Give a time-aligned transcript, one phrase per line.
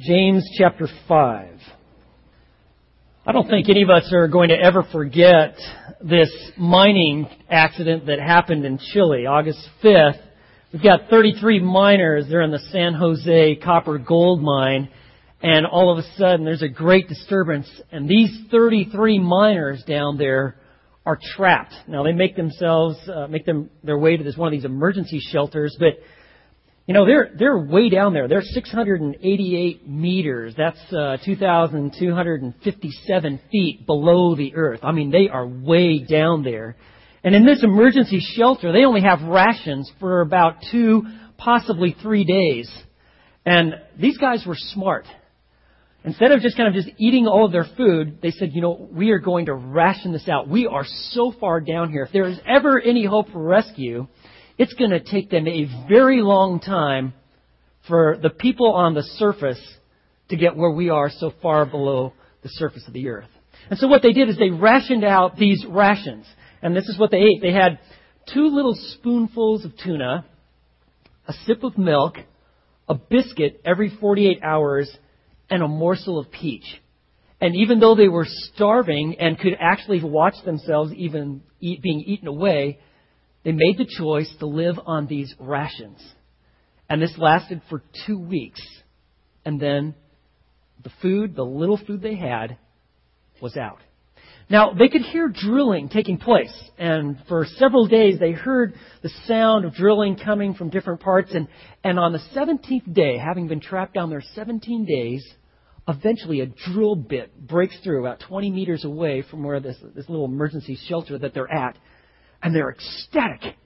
[0.00, 1.58] James chapter 5.
[3.26, 5.56] I don't think any of us are going to ever forget
[6.02, 10.18] this mining accident that happened in Chile, August 5th.
[10.72, 12.26] We've got 33 miners.
[12.28, 14.88] They're in the San Jose copper gold mine.
[15.40, 17.70] And all of a sudden, there's a great disturbance.
[17.92, 20.56] And these 33 miners down there
[21.06, 21.74] are trapped.
[21.86, 25.20] Now, they make themselves, uh, make them their way to this one of these emergency
[25.20, 26.00] shelters, but
[26.86, 28.28] you know, they're, they're way down there.
[28.28, 30.52] They're 688 meters.
[30.56, 34.80] That's uh, 2,257 feet below the earth.
[34.82, 36.76] I mean, they are way down there.
[37.22, 41.04] And in this emergency shelter, they only have rations for about two,
[41.38, 42.70] possibly three days.
[43.46, 45.06] And these guys were smart.
[46.04, 48.90] Instead of just kind of just eating all of their food, they said, you know,
[48.92, 50.48] we are going to ration this out.
[50.48, 52.02] We are so far down here.
[52.02, 54.06] If there is ever any hope for rescue,
[54.58, 57.12] it's going to take them a very long time
[57.88, 59.60] for the people on the surface
[60.28, 63.28] to get where we are so far below the surface of the earth.
[63.70, 66.26] And so what they did is they rationed out these rations.
[66.62, 67.40] And this is what they ate.
[67.42, 67.78] They had
[68.32, 70.24] two little spoonfuls of tuna,
[71.26, 72.16] a sip of milk,
[72.88, 74.90] a biscuit every 48 hours,
[75.50, 76.64] and a morsel of peach.
[77.40, 82.28] And even though they were starving and could actually watch themselves even eat, being eaten
[82.28, 82.78] away,
[83.44, 86.02] they made the choice to live on these rations.
[86.88, 88.60] And this lasted for two weeks.
[89.44, 89.94] And then
[90.82, 92.58] the food, the little food they had,
[93.40, 93.78] was out.
[94.50, 99.64] Now, they could hear drilling taking place, and for several days they heard the sound
[99.64, 101.48] of drilling coming from different parts, and,
[101.82, 105.26] and on the 17th day, having been trapped down there 17 days,
[105.88, 110.26] eventually a drill bit breaks through about 20 meters away from where this, this little
[110.26, 111.78] emergency shelter that they're at,
[112.44, 113.56] and they're ecstatic.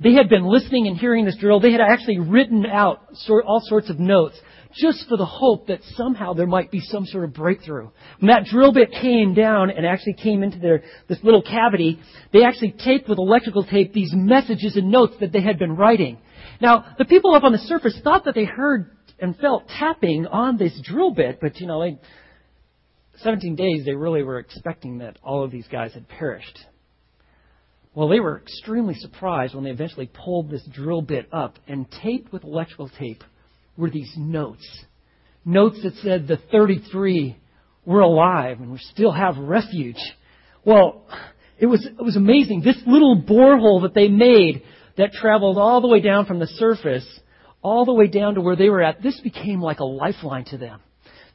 [0.00, 1.58] They had been listening and hearing this drill.
[1.58, 4.40] They had actually written out all sorts of notes
[4.76, 7.88] just for the hope that somehow there might be some sort of breakthrough.
[8.20, 11.98] When that drill bit came down and actually came into their, this little cavity,
[12.32, 16.18] they actually taped with electrical tape these messages and notes that they had been writing.
[16.60, 20.58] Now, the people up on the surface thought that they heard and felt tapping on
[20.58, 21.98] this drill bit, but you know, like
[23.22, 26.58] 17 days, they really were expecting that all of these guys had perished.
[27.98, 32.32] Well, they were extremely surprised when they eventually pulled this drill bit up and taped
[32.32, 33.24] with electrical tape
[33.76, 34.64] were these notes.
[35.44, 37.36] Notes that said the 33
[37.84, 39.98] were alive and we still have refuge.
[40.64, 41.08] Well,
[41.58, 42.60] it was, it was amazing.
[42.60, 44.62] This little borehole that they made
[44.96, 47.04] that traveled all the way down from the surface,
[47.62, 50.56] all the way down to where they were at, this became like a lifeline to
[50.56, 50.78] them.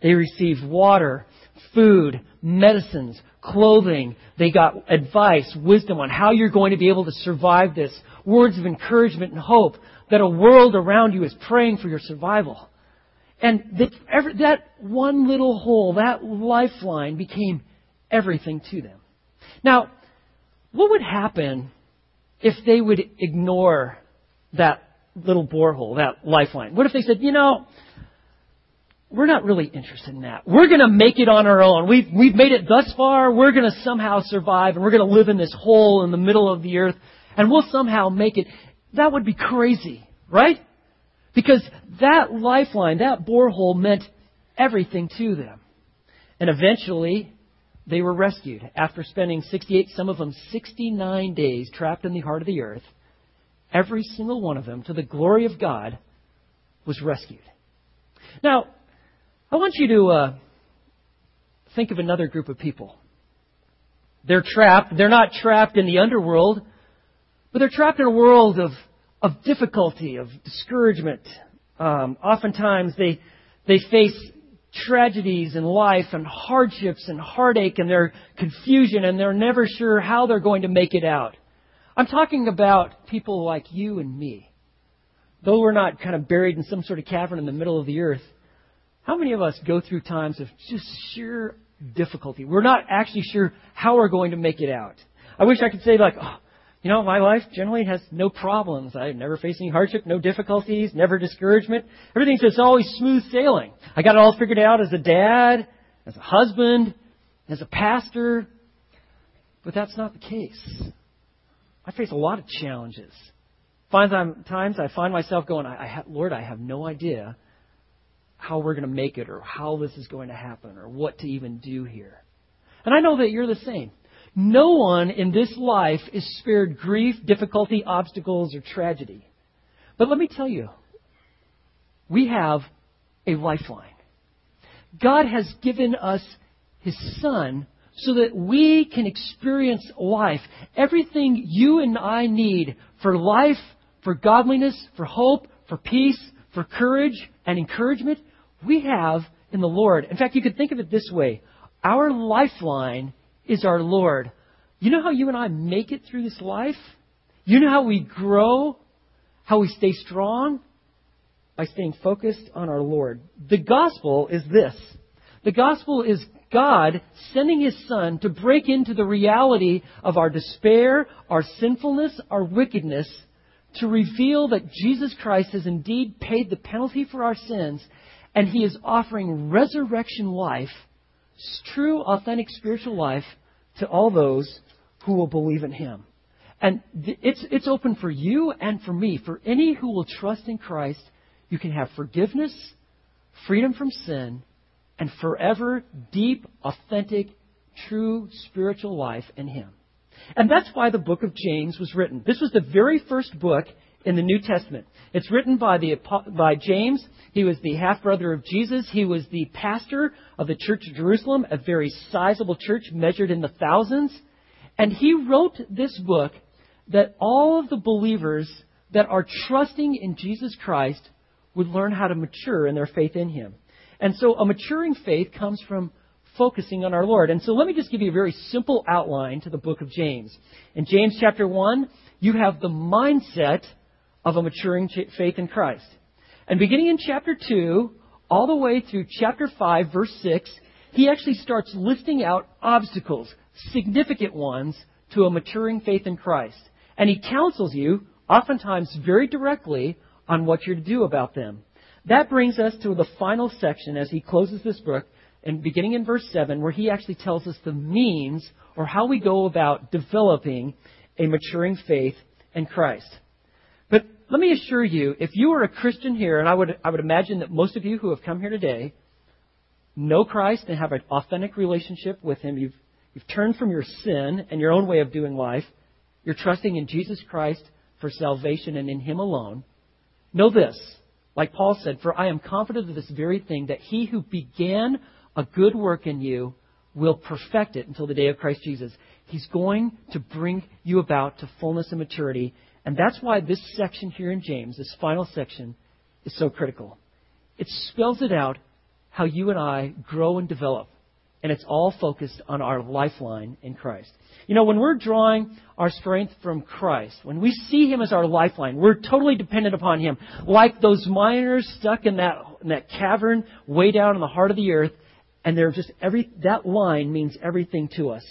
[0.02, 1.26] They received water,
[1.74, 4.16] food, medicines, clothing.
[4.38, 7.94] They got advice, wisdom on how you're going to be able to survive this.
[8.26, 9.76] Words of encouragement and hope
[10.10, 12.70] that a world around you is praying for your survival.
[13.42, 17.62] And that, one little hole, that lifeline became
[18.10, 19.00] everything to them.
[19.64, 19.92] Now,
[20.72, 21.72] what would happen
[22.42, 23.98] if they would ignore
[24.54, 24.84] that
[25.16, 26.76] little borehole, that lifeline?
[26.76, 27.68] What if they said, you know,
[29.14, 30.48] we're not really interested in that.
[30.48, 31.88] We're going to make it on our own.
[31.88, 33.32] We've, we've made it thus far.
[33.32, 36.18] We're going to somehow survive and we're going to live in this hole in the
[36.18, 36.96] middle of the earth
[37.38, 38.48] and we'll somehow make it.
[38.94, 40.58] That would be crazy, right?
[41.36, 41.64] Because
[42.02, 44.04] that lifeline, that borehole meant
[44.58, 45.60] everything to them.
[46.40, 47.32] And eventually,
[47.86, 48.68] they were rescued.
[48.76, 52.84] After spending 68, some of them 69 days trapped in the heart of the earth,
[53.72, 56.00] every single one of them, to the glory of God,
[56.86, 57.40] was rescued.
[58.44, 58.68] Now,
[59.54, 60.34] I want you to uh,
[61.76, 62.96] think of another group of people.
[64.28, 64.98] They're trapped.
[64.98, 66.62] They're not trapped in the underworld,
[67.52, 68.72] but they're trapped in a world of,
[69.22, 71.22] of difficulty, of discouragement.
[71.78, 73.20] Um, oftentimes they,
[73.68, 74.20] they face
[74.88, 80.26] tragedies in life and hardships and heartache and their confusion and they're never sure how
[80.26, 81.38] they're going to make it out.
[81.96, 84.50] I'm talking about people like you and me.
[85.46, 87.86] Though we're not kind of buried in some sort of cavern in the middle of
[87.86, 88.24] the earth,
[89.04, 91.56] how many of us go through times of just sheer
[91.96, 92.46] difficulty?
[92.46, 94.96] We're not actually sure how we're going to make it out.
[95.38, 96.38] I wish I could say like, oh,
[96.82, 98.96] you know, my life generally has no problems.
[98.96, 101.86] I never face any hardship, no difficulties, never discouragement.
[102.16, 103.74] Everything's just always smooth sailing.
[103.96, 105.68] I got it all figured out as a dad,
[106.06, 106.94] as a husband,
[107.50, 108.48] as a pastor.
[109.66, 110.84] But that's not the case.
[111.86, 113.14] I face a lot of challenges.
[113.92, 117.38] Find times I find myself going, I, I, Lord, I have no idea
[118.44, 121.20] how we're going to make it or how this is going to happen or what
[121.20, 122.22] to even do here.
[122.84, 123.92] And I know that you're the same.
[124.36, 129.26] No one in this life is spared grief, difficulty, obstacles, or tragedy.
[129.98, 130.70] But let me tell you,
[132.10, 132.62] we have
[133.26, 133.88] a lifeline.
[135.02, 136.22] God has given us
[136.80, 137.66] His Son
[137.96, 140.42] so that we can experience life.
[140.76, 143.56] Everything you and I need for life,
[144.04, 146.20] for godliness, for hope, for peace,
[146.54, 148.20] for courage and encouragement,
[148.66, 149.22] we have
[149.52, 150.06] in the Lord.
[150.10, 151.42] In fact, you could think of it this way.
[151.84, 153.14] Our lifeline
[153.46, 154.32] is our Lord.
[154.80, 156.76] You know how you and I make it through this life?
[157.46, 158.78] You know how we grow?
[159.44, 160.60] How we stay strong?
[161.56, 163.22] By staying focused on our Lord.
[163.50, 164.76] The gospel is this.
[165.44, 167.02] The gospel is God
[167.34, 173.08] sending His Son to break into the reality of our despair, our sinfulness, our wickedness,
[173.76, 177.84] to reveal that Jesus Christ has indeed paid the penalty for our sins,
[178.36, 180.70] and He is offering resurrection life,
[181.74, 183.26] true, authentic spiritual life,
[183.80, 184.60] to all those
[185.06, 186.04] who will believe in Him.
[186.62, 189.20] And it's, it's open for you and for me.
[189.24, 191.02] For any who will trust in Christ,
[191.50, 192.56] you can have forgiveness,
[193.48, 194.44] freedom from sin,
[194.98, 197.28] and forever deep, authentic,
[197.90, 199.70] true spiritual life in Him.
[200.36, 202.24] And that's why the book of James was written.
[202.26, 203.66] This was the very first book
[204.06, 204.86] in the New Testament.
[205.14, 205.96] It's written by, the,
[206.36, 207.06] by James.
[207.32, 208.88] He was the half brother of Jesus.
[208.92, 213.42] He was the pastor of the Church of Jerusalem, a very sizable church measured in
[213.42, 214.18] the thousands.
[214.78, 216.34] And he wrote this book
[216.90, 218.52] that all of the believers
[218.92, 221.10] that are trusting in Jesus Christ
[221.56, 223.56] would learn how to mature in their faith in Him.
[224.00, 225.92] And so a maturing faith comes from
[226.38, 227.30] focusing on our Lord.
[227.30, 229.90] And so let me just give you a very simple outline to the book of
[229.90, 230.36] James.
[230.74, 231.88] In James chapter 1,
[232.20, 233.64] you have the mindset
[234.26, 235.86] of a maturing faith in Christ.
[236.48, 237.92] And beginning in chapter 2,
[238.30, 240.50] all the way through chapter 5, verse 6,
[240.92, 243.34] he actually starts listing out obstacles,
[243.72, 244.78] significant ones,
[245.14, 246.58] to a maturing faith in Christ.
[246.98, 249.98] And he counsels you, oftentimes very directly,
[250.28, 251.64] on what you're to do about them.
[252.06, 255.06] That brings us to the final section as he closes this book,
[255.44, 259.20] and beginning in verse 7, where he actually tells us the means or how we
[259.20, 260.74] go about developing
[261.18, 262.16] a maturing faith
[262.54, 263.08] in Christ.
[264.30, 267.00] Let me assure you, if you are a Christian here, and I would, I would
[267.00, 268.94] imagine that most of you who have come here today
[269.96, 272.74] know Christ and have an authentic relationship with Him, you've,
[273.14, 275.66] you've turned from your sin and your own way of doing life,
[276.24, 277.64] you're trusting in Jesus Christ
[278.00, 279.64] for salvation and in Him alone.
[280.34, 280.80] Know this,
[281.36, 285.00] like Paul said, for I am confident of this very thing, that he who began
[285.36, 286.56] a good work in you
[286.96, 288.92] will perfect it until the day of Christ Jesus.
[289.26, 292.54] He's going to bring you about to fullness and maturity.
[292.86, 295.76] And that's why this section here in James, this final section,
[296.26, 296.98] is so critical.
[297.58, 298.58] It spells it out
[299.10, 300.90] how you and I grow and develop.
[301.44, 304.10] And it's all focused on our lifeline in Christ.
[304.48, 308.26] You know, when we're drawing our strength from Christ, when we see Him as our
[308.26, 310.18] lifeline, we're totally dependent upon Him.
[310.48, 314.58] Like those miners stuck in that, in that cavern way down in the heart of
[314.58, 314.92] the earth,
[315.44, 318.26] and they're just every, that line means everything to us.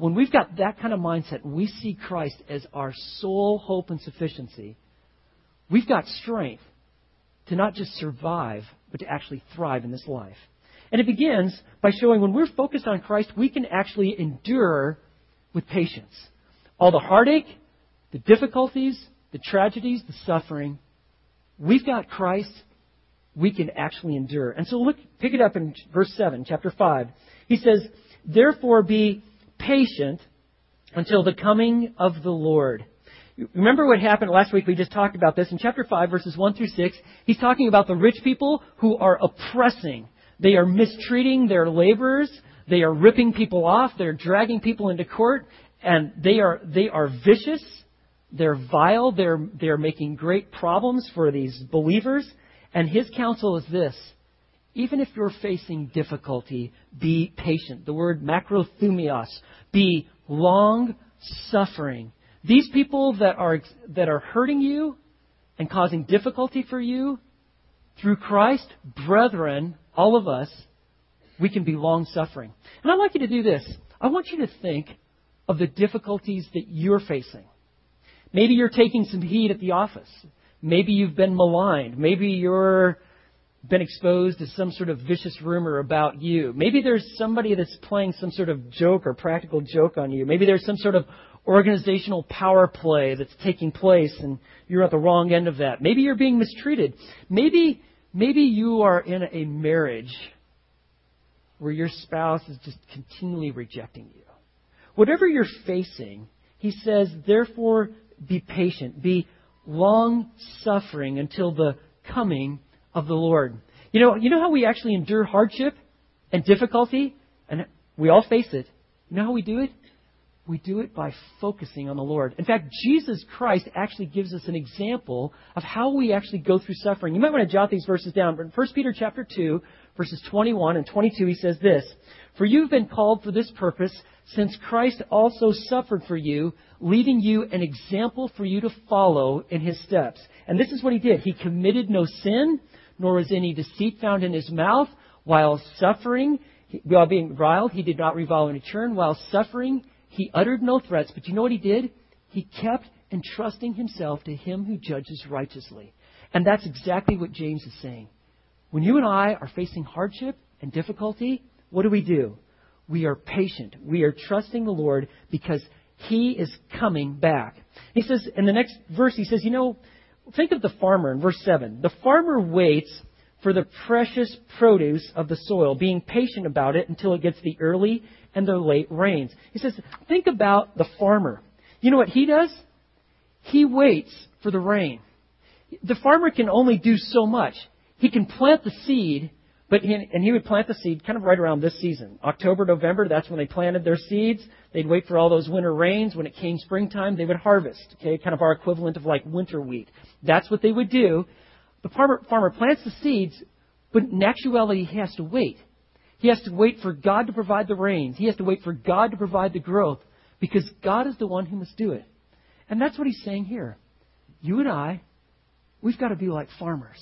[0.00, 4.00] When we've got that kind of mindset, we see Christ as our sole hope and
[4.00, 4.78] sufficiency,
[5.70, 6.62] we've got strength
[7.48, 10.38] to not just survive, but to actually thrive in this life.
[10.90, 14.98] And it begins by showing when we're focused on Christ, we can actually endure
[15.52, 16.14] with patience.
[16.78, 17.58] All the heartache,
[18.10, 18.98] the difficulties,
[19.32, 20.78] the tragedies, the suffering,
[21.58, 22.52] we've got Christ,
[23.36, 24.50] we can actually endure.
[24.50, 27.08] And so look, pick it up in verse 7, chapter 5.
[27.48, 27.86] He says,
[28.24, 29.22] Therefore be
[29.60, 30.20] patient
[30.94, 32.84] until the coming of the Lord.
[33.54, 34.66] Remember what happened last week?
[34.66, 35.50] We just talked about this.
[35.50, 39.18] In chapter 5, verses 1 through 6, he's talking about the rich people who are
[39.22, 40.08] oppressing.
[40.38, 42.30] They are mistreating their laborers.
[42.68, 43.92] They are ripping people off.
[43.96, 45.46] They're dragging people into court.
[45.82, 47.64] And they are, they are vicious.
[48.32, 49.12] They're vile.
[49.12, 52.30] They're, they're making great problems for these believers.
[52.74, 53.96] And his counsel is this.
[54.74, 57.86] Even if you're facing difficulty, be patient.
[57.86, 59.26] The word makrothumos.
[59.72, 60.94] Be long
[61.50, 62.12] suffering.
[62.44, 64.96] These people that are, that are hurting you
[65.58, 67.18] and causing difficulty for you,
[68.00, 68.66] through Christ,
[69.06, 70.48] brethren, all of us,
[71.38, 72.52] we can be long suffering.
[72.82, 73.62] And I'd like you to do this.
[74.00, 74.86] I want you to think
[75.48, 77.44] of the difficulties that you're facing.
[78.32, 80.08] Maybe you're taking some heat at the office.
[80.62, 81.98] Maybe you've been maligned.
[81.98, 82.98] Maybe you're
[83.68, 86.52] been exposed to some sort of vicious rumor about you.
[86.54, 90.24] Maybe there's somebody that's playing some sort of joke or practical joke on you.
[90.24, 91.04] Maybe there's some sort of
[91.46, 95.82] organizational power play that's taking place and you're at the wrong end of that.
[95.82, 96.94] Maybe you're being mistreated.
[97.28, 97.82] Maybe
[98.14, 100.14] maybe you are in a marriage
[101.58, 104.22] where your spouse is just continually rejecting you.
[104.94, 107.90] Whatever you're facing, he says, therefore
[108.26, 109.26] be patient, be
[109.66, 110.30] long
[110.62, 111.76] suffering until the
[112.12, 112.58] coming
[112.94, 113.58] of the Lord.
[113.92, 115.74] You know, you know how we actually endure hardship
[116.32, 117.16] and difficulty?
[117.48, 117.66] And
[117.96, 118.66] we all face it.
[119.08, 119.70] You know how we do it?
[120.46, 122.34] We do it by focusing on the Lord.
[122.38, 126.74] In fact, Jesus Christ actually gives us an example of how we actually go through
[126.76, 127.14] suffering.
[127.14, 128.36] You might want to jot these verses down.
[128.36, 129.62] But in 1 Peter chapter 2,
[129.96, 131.84] verses 21 and 22, he says this,
[132.36, 133.92] For you've been called for this purpose,
[134.34, 139.60] since Christ also suffered for you, leaving you an example for you to follow in
[139.60, 140.20] his steps.
[140.48, 141.20] And this is what he did.
[141.20, 142.58] He committed no sin,
[143.00, 144.88] nor was any deceit found in his mouth.
[145.24, 146.38] While suffering,
[146.84, 148.94] while being reviled, he did not revile in return.
[148.94, 151.10] While suffering, he uttered no threats.
[151.12, 151.90] But you know what he did?
[152.28, 155.92] He kept entrusting himself to him who judges righteously.
[156.32, 158.08] And that's exactly what James is saying.
[158.70, 162.38] When you and I are facing hardship and difficulty, what do we do?
[162.88, 163.76] We are patient.
[163.82, 165.62] We are trusting the Lord because
[166.08, 167.56] He is coming back.
[167.94, 169.76] He says, in the next verse, he says, you know,
[170.34, 171.80] think of the farmer in verse 7.
[171.82, 172.90] The farmer waits
[173.42, 177.56] for the precious produce of the soil, being patient about it until it gets the
[177.60, 178.02] early
[178.34, 179.32] and the late rains.
[179.52, 181.40] He says, think about the farmer.
[181.80, 182.54] You know what he does?
[183.42, 185.00] He waits for the rain.
[185.82, 187.54] The farmer can only do so much.
[187.96, 189.30] He can plant the seed,
[189.70, 192.18] but he, and he would plant the seed kind of right around this season.
[192.24, 194.42] October, November, that's when they planted their seeds.
[194.72, 196.16] They'd wait for all those winter rains.
[196.16, 197.96] When it came springtime, they would harvest.
[198.00, 199.88] Okay, kind of our equivalent of like winter wheat.
[200.24, 201.24] That's what they would do.
[201.82, 203.40] The farmer, farmer plants the seeds,
[203.92, 205.58] but in actuality, he has to wait.
[206.18, 208.16] He has to wait for God to provide the rains.
[208.18, 210.00] He has to wait for God to provide the growth
[210.40, 212.04] because God is the one who must do it.
[212.68, 213.78] And that's what he's saying here.
[214.42, 215.02] You and I,
[215.80, 217.00] we've got to be like farmers.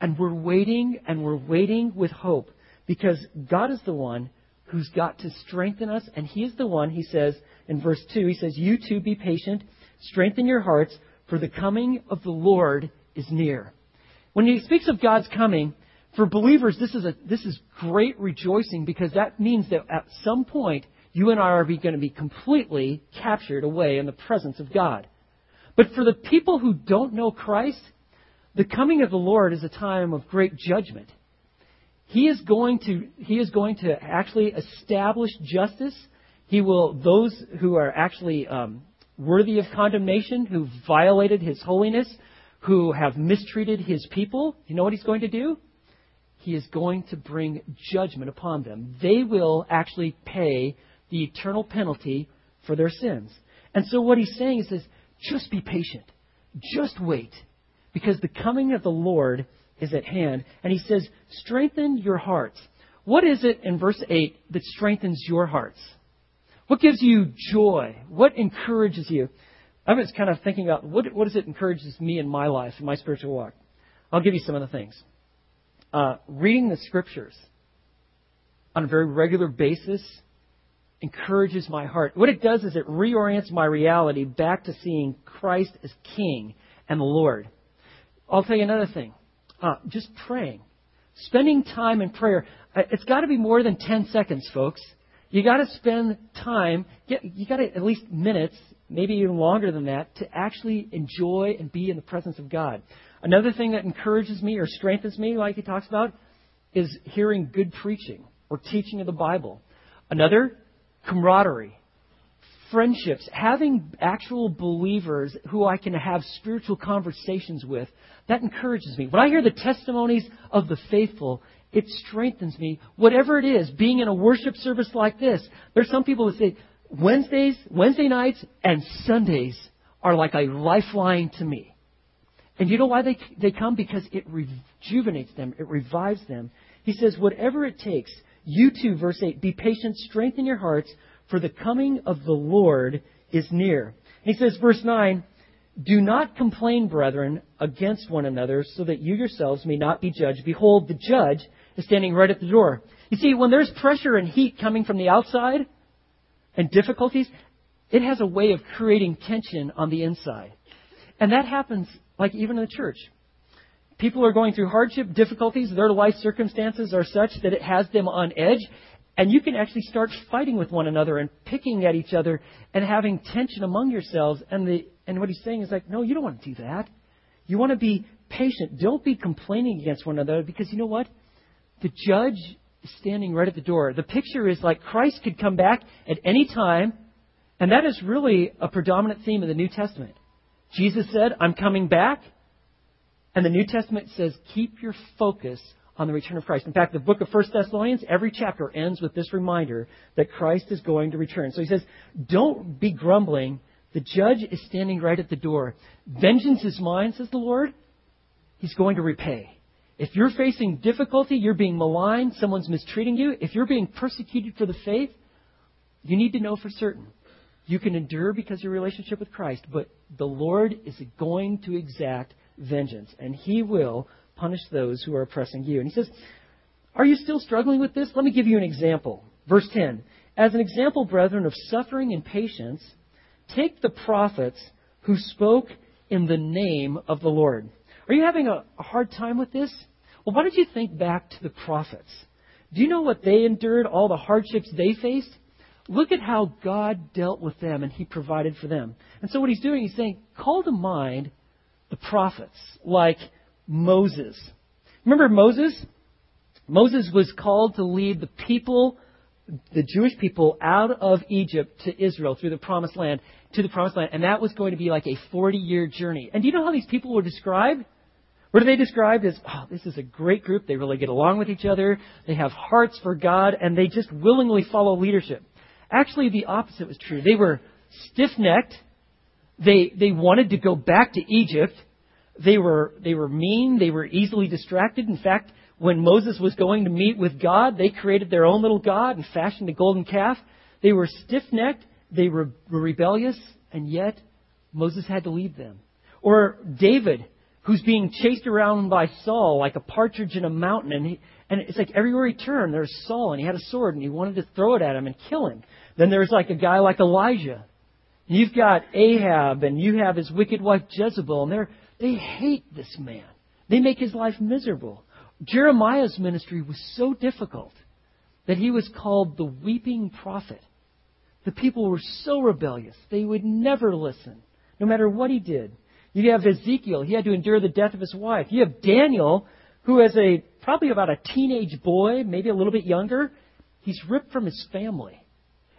[0.00, 2.50] And we're waiting and we're waiting with hope
[2.86, 3.18] because
[3.50, 4.30] God is the one
[4.66, 6.08] who's got to strengthen us.
[6.14, 7.34] And He is the one, He says
[7.66, 9.62] in verse 2, He says, You too be patient,
[10.00, 10.96] strengthen your hearts,
[11.28, 13.72] for the coming of the Lord is near.
[14.32, 15.74] When He speaks of God's coming,
[16.16, 20.44] for believers, this is, a, this is great rejoicing because that means that at some
[20.44, 24.72] point, you and I are going to be completely captured away in the presence of
[24.72, 25.06] God.
[25.76, 27.80] But for the people who don't know Christ,
[28.58, 31.10] the coming of the Lord is a time of great judgment.
[32.08, 35.96] He is going to, he is going to actually establish justice.
[36.46, 38.82] He will, those who are actually um,
[39.16, 42.12] worthy of condemnation, who violated his holiness,
[42.60, 45.56] who have mistreated his people, you know what he's going to do?
[46.38, 47.60] he is going to bring
[47.92, 48.96] judgment upon them.
[49.02, 50.76] They will actually pay
[51.10, 52.28] the eternal penalty
[52.66, 53.30] for their sins.
[53.74, 54.82] And so what he's saying is,
[55.20, 56.04] just be patient.
[56.74, 57.32] Just wait.
[57.92, 59.46] Because the coming of the Lord
[59.80, 60.44] is at hand.
[60.62, 62.60] And he says, strengthen your hearts.
[63.04, 65.78] What is it in verse 8 that strengthens your hearts?
[66.66, 67.96] What gives you joy?
[68.08, 69.30] What encourages you?
[69.86, 72.74] I was kind of thinking about what, what does it encourages me in my life,
[72.78, 73.54] in my spiritual walk?
[74.12, 75.02] I'll give you some of the things
[75.92, 77.34] uh, reading the scriptures
[78.74, 80.02] on a very regular basis
[81.00, 82.16] encourages my heart.
[82.16, 86.54] What it does is it reorients my reality back to seeing Christ as King
[86.88, 87.48] and the Lord.
[88.30, 89.14] I'll tell you another thing.
[89.62, 90.60] Uh, just praying.
[91.14, 92.46] Spending time in prayer.
[92.76, 94.80] Uh, it's got to be more than 10 seconds, folks.
[95.30, 98.56] You got to spend time, get, you got to at least minutes,
[98.88, 102.82] maybe even longer than that, to actually enjoy and be in the presence of God.
[103.22, 106.14] Another thing that encourages me or strengthens me, like he talks about,
[106.72, 109.60] is hearing good preaching or teaching of the Bible.
[110.10, 110.56] Another,
[111.06, 111.76] camaraderie,
[112.70, 117.88] friendships, having actual believers who I can have spiritual conversations with,
[118.28, 119.06] that encourages me.
[119.06, 122.80] When I hear the testimonies of the faithful, it strengthens me.
[122.96, 126.56] Whatever it is, being in a worship service like this, there's some people who say
[126.90, 129.58] Wednesdays, Wednesday nights, and Sundays
[130.02, 131.74] are like a lifeline to me.
[132.58, 133.76] And you know why they, they come?
[133.76, 136.50] Because it rejuvenates them, it revives them.
[136.82, 138.10] He says, whatever it takes,
[138.44, 140.90] you too, verse 8, be patient, strengthen your hearts,
[141.30, 143.94] for the coming of the Lord is near.
[144.22, 145.22] He says, verse 9,
[145.82, 150.44] do not complain, brethren, against one another, so that you yourselves may not be judged.
[150.44, 151.38] Behold, the judge
[151.76, 152.82] is standing right at the door.
[153.10, 155.66] You see, when there's pressure and heat coming from the outside
[156.56, 157.28] and difficulties,
[157.90, 160.52] it has a way of creating tension on the inside.
[161.20, 162.96] And that happens like even in the church.
[163.98, 168.08] People are going through hardship, difficulties, their life circumstances are such that it has them
[168.08, 168.60] on edge,
[169.18, 172.40] and you can actually start fighting with one another and picking at each other
[172.72, 174.40] and having tension among yourselves.
[174.48, 176.88] And, the, and what he's saying is like, no, you don't want to do that.
[177.46, 178.78] You want to be patient.
[178.78, 181.08] Don't be complaining against one another because you know what?
[181.82, 182.38] The judge
[182.84, 183.92] is standing right at the door.
[183.92, 186.92] The picture is like Christ could come back at any time,
[187.58, 190.14] and that is really a predominant theme of the New Testament.
[190.74, 192.22] Jesus said, I'm coming back.
[193.34, 195.60] And the New Testament says, keep your focus
[195.98, 196.66] on the return of Christ.
[196.66, 200.66] In fact, the book of 1 Thessalonians, every chapter ends with this reminder that Christ
[200.70, 201.50] is going to return.
[201.50, 201.82] So he says,
[202.26, 203.60] don't be grumbling.
[203.92, 205.74] The judge is standing right at the door.
[206.06, 207.74] Vengeance is mine, says the Lord.
[208.58, 209.58] He's going to repay.
[209.98, 214.66] If you're facing difficulty, you're being maligned, someone's mistreating you, if you're being persecuted for
[214.66, 215.10] the faith,
[216.04, 217.08] you need to know for certain.
[217.66, 221.76] You can endure because of your relationship with Christ, but the Lord is going to
[221.76, 225.80] exact vengeance, and He will punish those who are oppressing you.
[225.80, 226.10] And He says,
[226.94, 228.10] Are you still struggling with this?
[228.14, 229.24] Let me give you an example.
[229.48, 230.02] Verse 10
[230.36, 232.82] As an example, brethren, of suffering and patience,
[233.54, 234.58] take the prophets
[235.02, 235.68] who spoke
[236.10, 237.68] in the name of the Lord.
[238.08, 239.72] Are you having a, hard time with this?
[240.24, 242.10] Well, why don't you think back to the prophets?
[242.72, 245.30] Do you know what they endured, all the hardships they faced?
[245.88, 248.94] Look at how God dealt with them and He provided for them.
[249.22, 251.30] And so what He's doing, He's saying, call to mind
[251.90, 253.18] the prophets like
[253.68, 254.36] Moses.
[255.04, 255.86] Remember Moses?
[256.66, 258.98] Moses was called to lead the people,
[259.72, 263.20] the Jewish people, out of Egypt to Israel through the promised land,
[263.52, 264.10] to the promised land.
[264.12, 266.30] And that was going to be like a 40 year journey.
[266.32, 267.84] And do you know how these people were described?
[268.50, 269.38] What are they described as?
[269.46, 270.66] Oh, this is a great group.
[270.66, 272.00] They really get along with each other.
[272.26, 275.42] They have hearts for God, and they just willingly follow leadership.
[275.90, 277.20] Actually, the opposite was true.
[277.20, 277.60] They were
[278.12, 278.74] stiff necked.
[279.58, 281.74] They, they wanted to go back to Egypt.
[282.42, 283.78] They were, they were mean.
[283.78, 285.08] They were easily distracted.
[285.08, 288.78] In fact, when Moses was going to meet with God, they created their own little
[288.78, 290.38] God and fashioned a golden calf.
[290.82, 291.84] They were stiff necked.
[292.10, 293.38] They were rebellious.
[293.72, 294.20] And yet,
[294.72, 295.80] Moses had to lead them.
[296.22, 297.24] Or David
[297.68, 300.90] who's being chased around by Saul like a partridge in a mountain.
[300.90, 303.94] And, he, and it's like everywhere he turned, there's Saul, and he had a sword,
[303.94, 305.62] and he wanted to throw it at him and kill him.
[305.98, 307.66] Then there's like a guy like Elijah.
[308.26, 311.68] You've got Ahab, and you have his wicked wife Jezebel, and they're,
[311.98, 313.24] they hate this man.
[313.68, 315.04] They make his life miserable.
[315.42, 317.72] Jeremiah's ministry was so difficult
[318.46, 320.62] that he was called the weeping prophet.
[321.44, 324.42] The people were so rebellious, they would never listen,
[324.80, 325.72] no matter what he did.
[326.12, 327.02] You have Ezekiel.
[327.02, 328.46] He had to endure the death of his wife.
[328.50, 329.46] You have Daniel,
[329.82, 333.32] who as a probably about a teenage boy, maybe a little bit younger,
[333.82, 335.22] he's ripped from his family.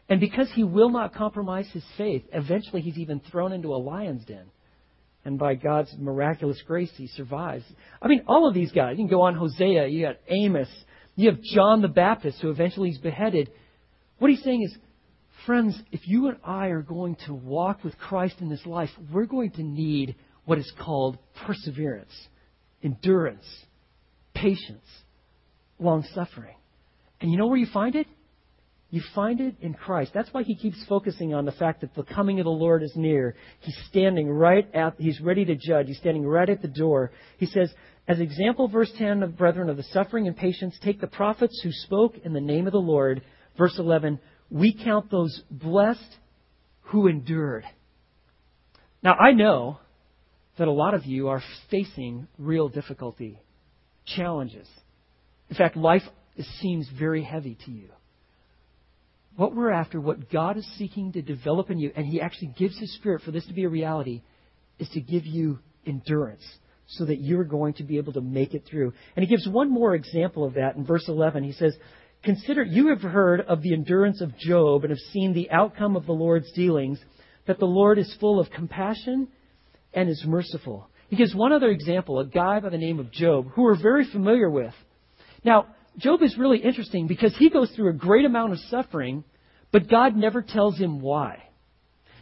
[0.07, 4.25] And because he will not compromise his faith, eventually he's even thrown into a lion's
[4.25, 4.45] den.
[5.25, 7.65] And by God's miraculous grace, he survives.
[8.01, 8.91] I mean, all of these guys.
[8.97, 10.69] You can go on Hosea, you got Amos,
[11.15, 13.51] you have John the Baptist, who eventually is beheaded.
[14.17, 14.77] What he's saying is,
[15.45, 19.25] Friends, if you and I are going to walk with Christ in this life, we're
[19.25, 22.11] going to need what is called perseverance,
[22.83, 23.45] endurance,
[24.33, 24.85] patience,
[25.79, 26.55] long suffering.
[27.21, 28.07] And you know where you find it?
[28.91, 30.11] You find it in Christ.
[30.13, 32.93] That's why he keeps focusing on the fact that the coming of the Lord is
[32.95, 33.35] near.
[33.59, 35.87] He's standing right at, he's ready to judge.
[35.87, 37.11] He's standing right at the door.
[37.37, 37.71] He says,
[38.07, 41.71] as example, verse 10 of brethren of the suffering and patience, take the prophets who
[41.71, 43.21] spoke in the name of the Lord.
[43.55, 46.17] Verse 11, we count those blessed
[46.81, 47.65] who endured.
[49.03, 49.77] Now, I know
[50.57, 53.39] that a lot of you are facing real difficulty,
[54.07, 54.67] challenges.
[55.49, 56.01] In fact, life
[56.59, 57.89] seems very heavy to you.
[59.35, 62.77] What we're after, what God is seeking to develop in you, and He actually gives
[62.77, 64.21] His Spirit for this to be a reality,
[64.79, 66.43] is to give you endurance
[66.87, 68.93] so that you're going to be able to make it through.
[69.15, 71.43] And He gives one more example of that in verse 11.
[71.43, 71.75] He says,
[72.23, 76.05] Consider, you have heard of the endurance of Job and have seen the outcome of
[76.05, 76.99] the Lord's dealings,
[77.47, 79.29] that the Lord is full of compassion
[79.93, 80.89] and is merciful.
[81.09, 84.05] He gives one other example, a guy by the name of Job, who we're very
[84.11, 84.73] familiar with.
[85.43, 89.23] Now, Job is really interesting because he goes through a great amount of suffering,
[89.71, 91.43] but God never tells him why.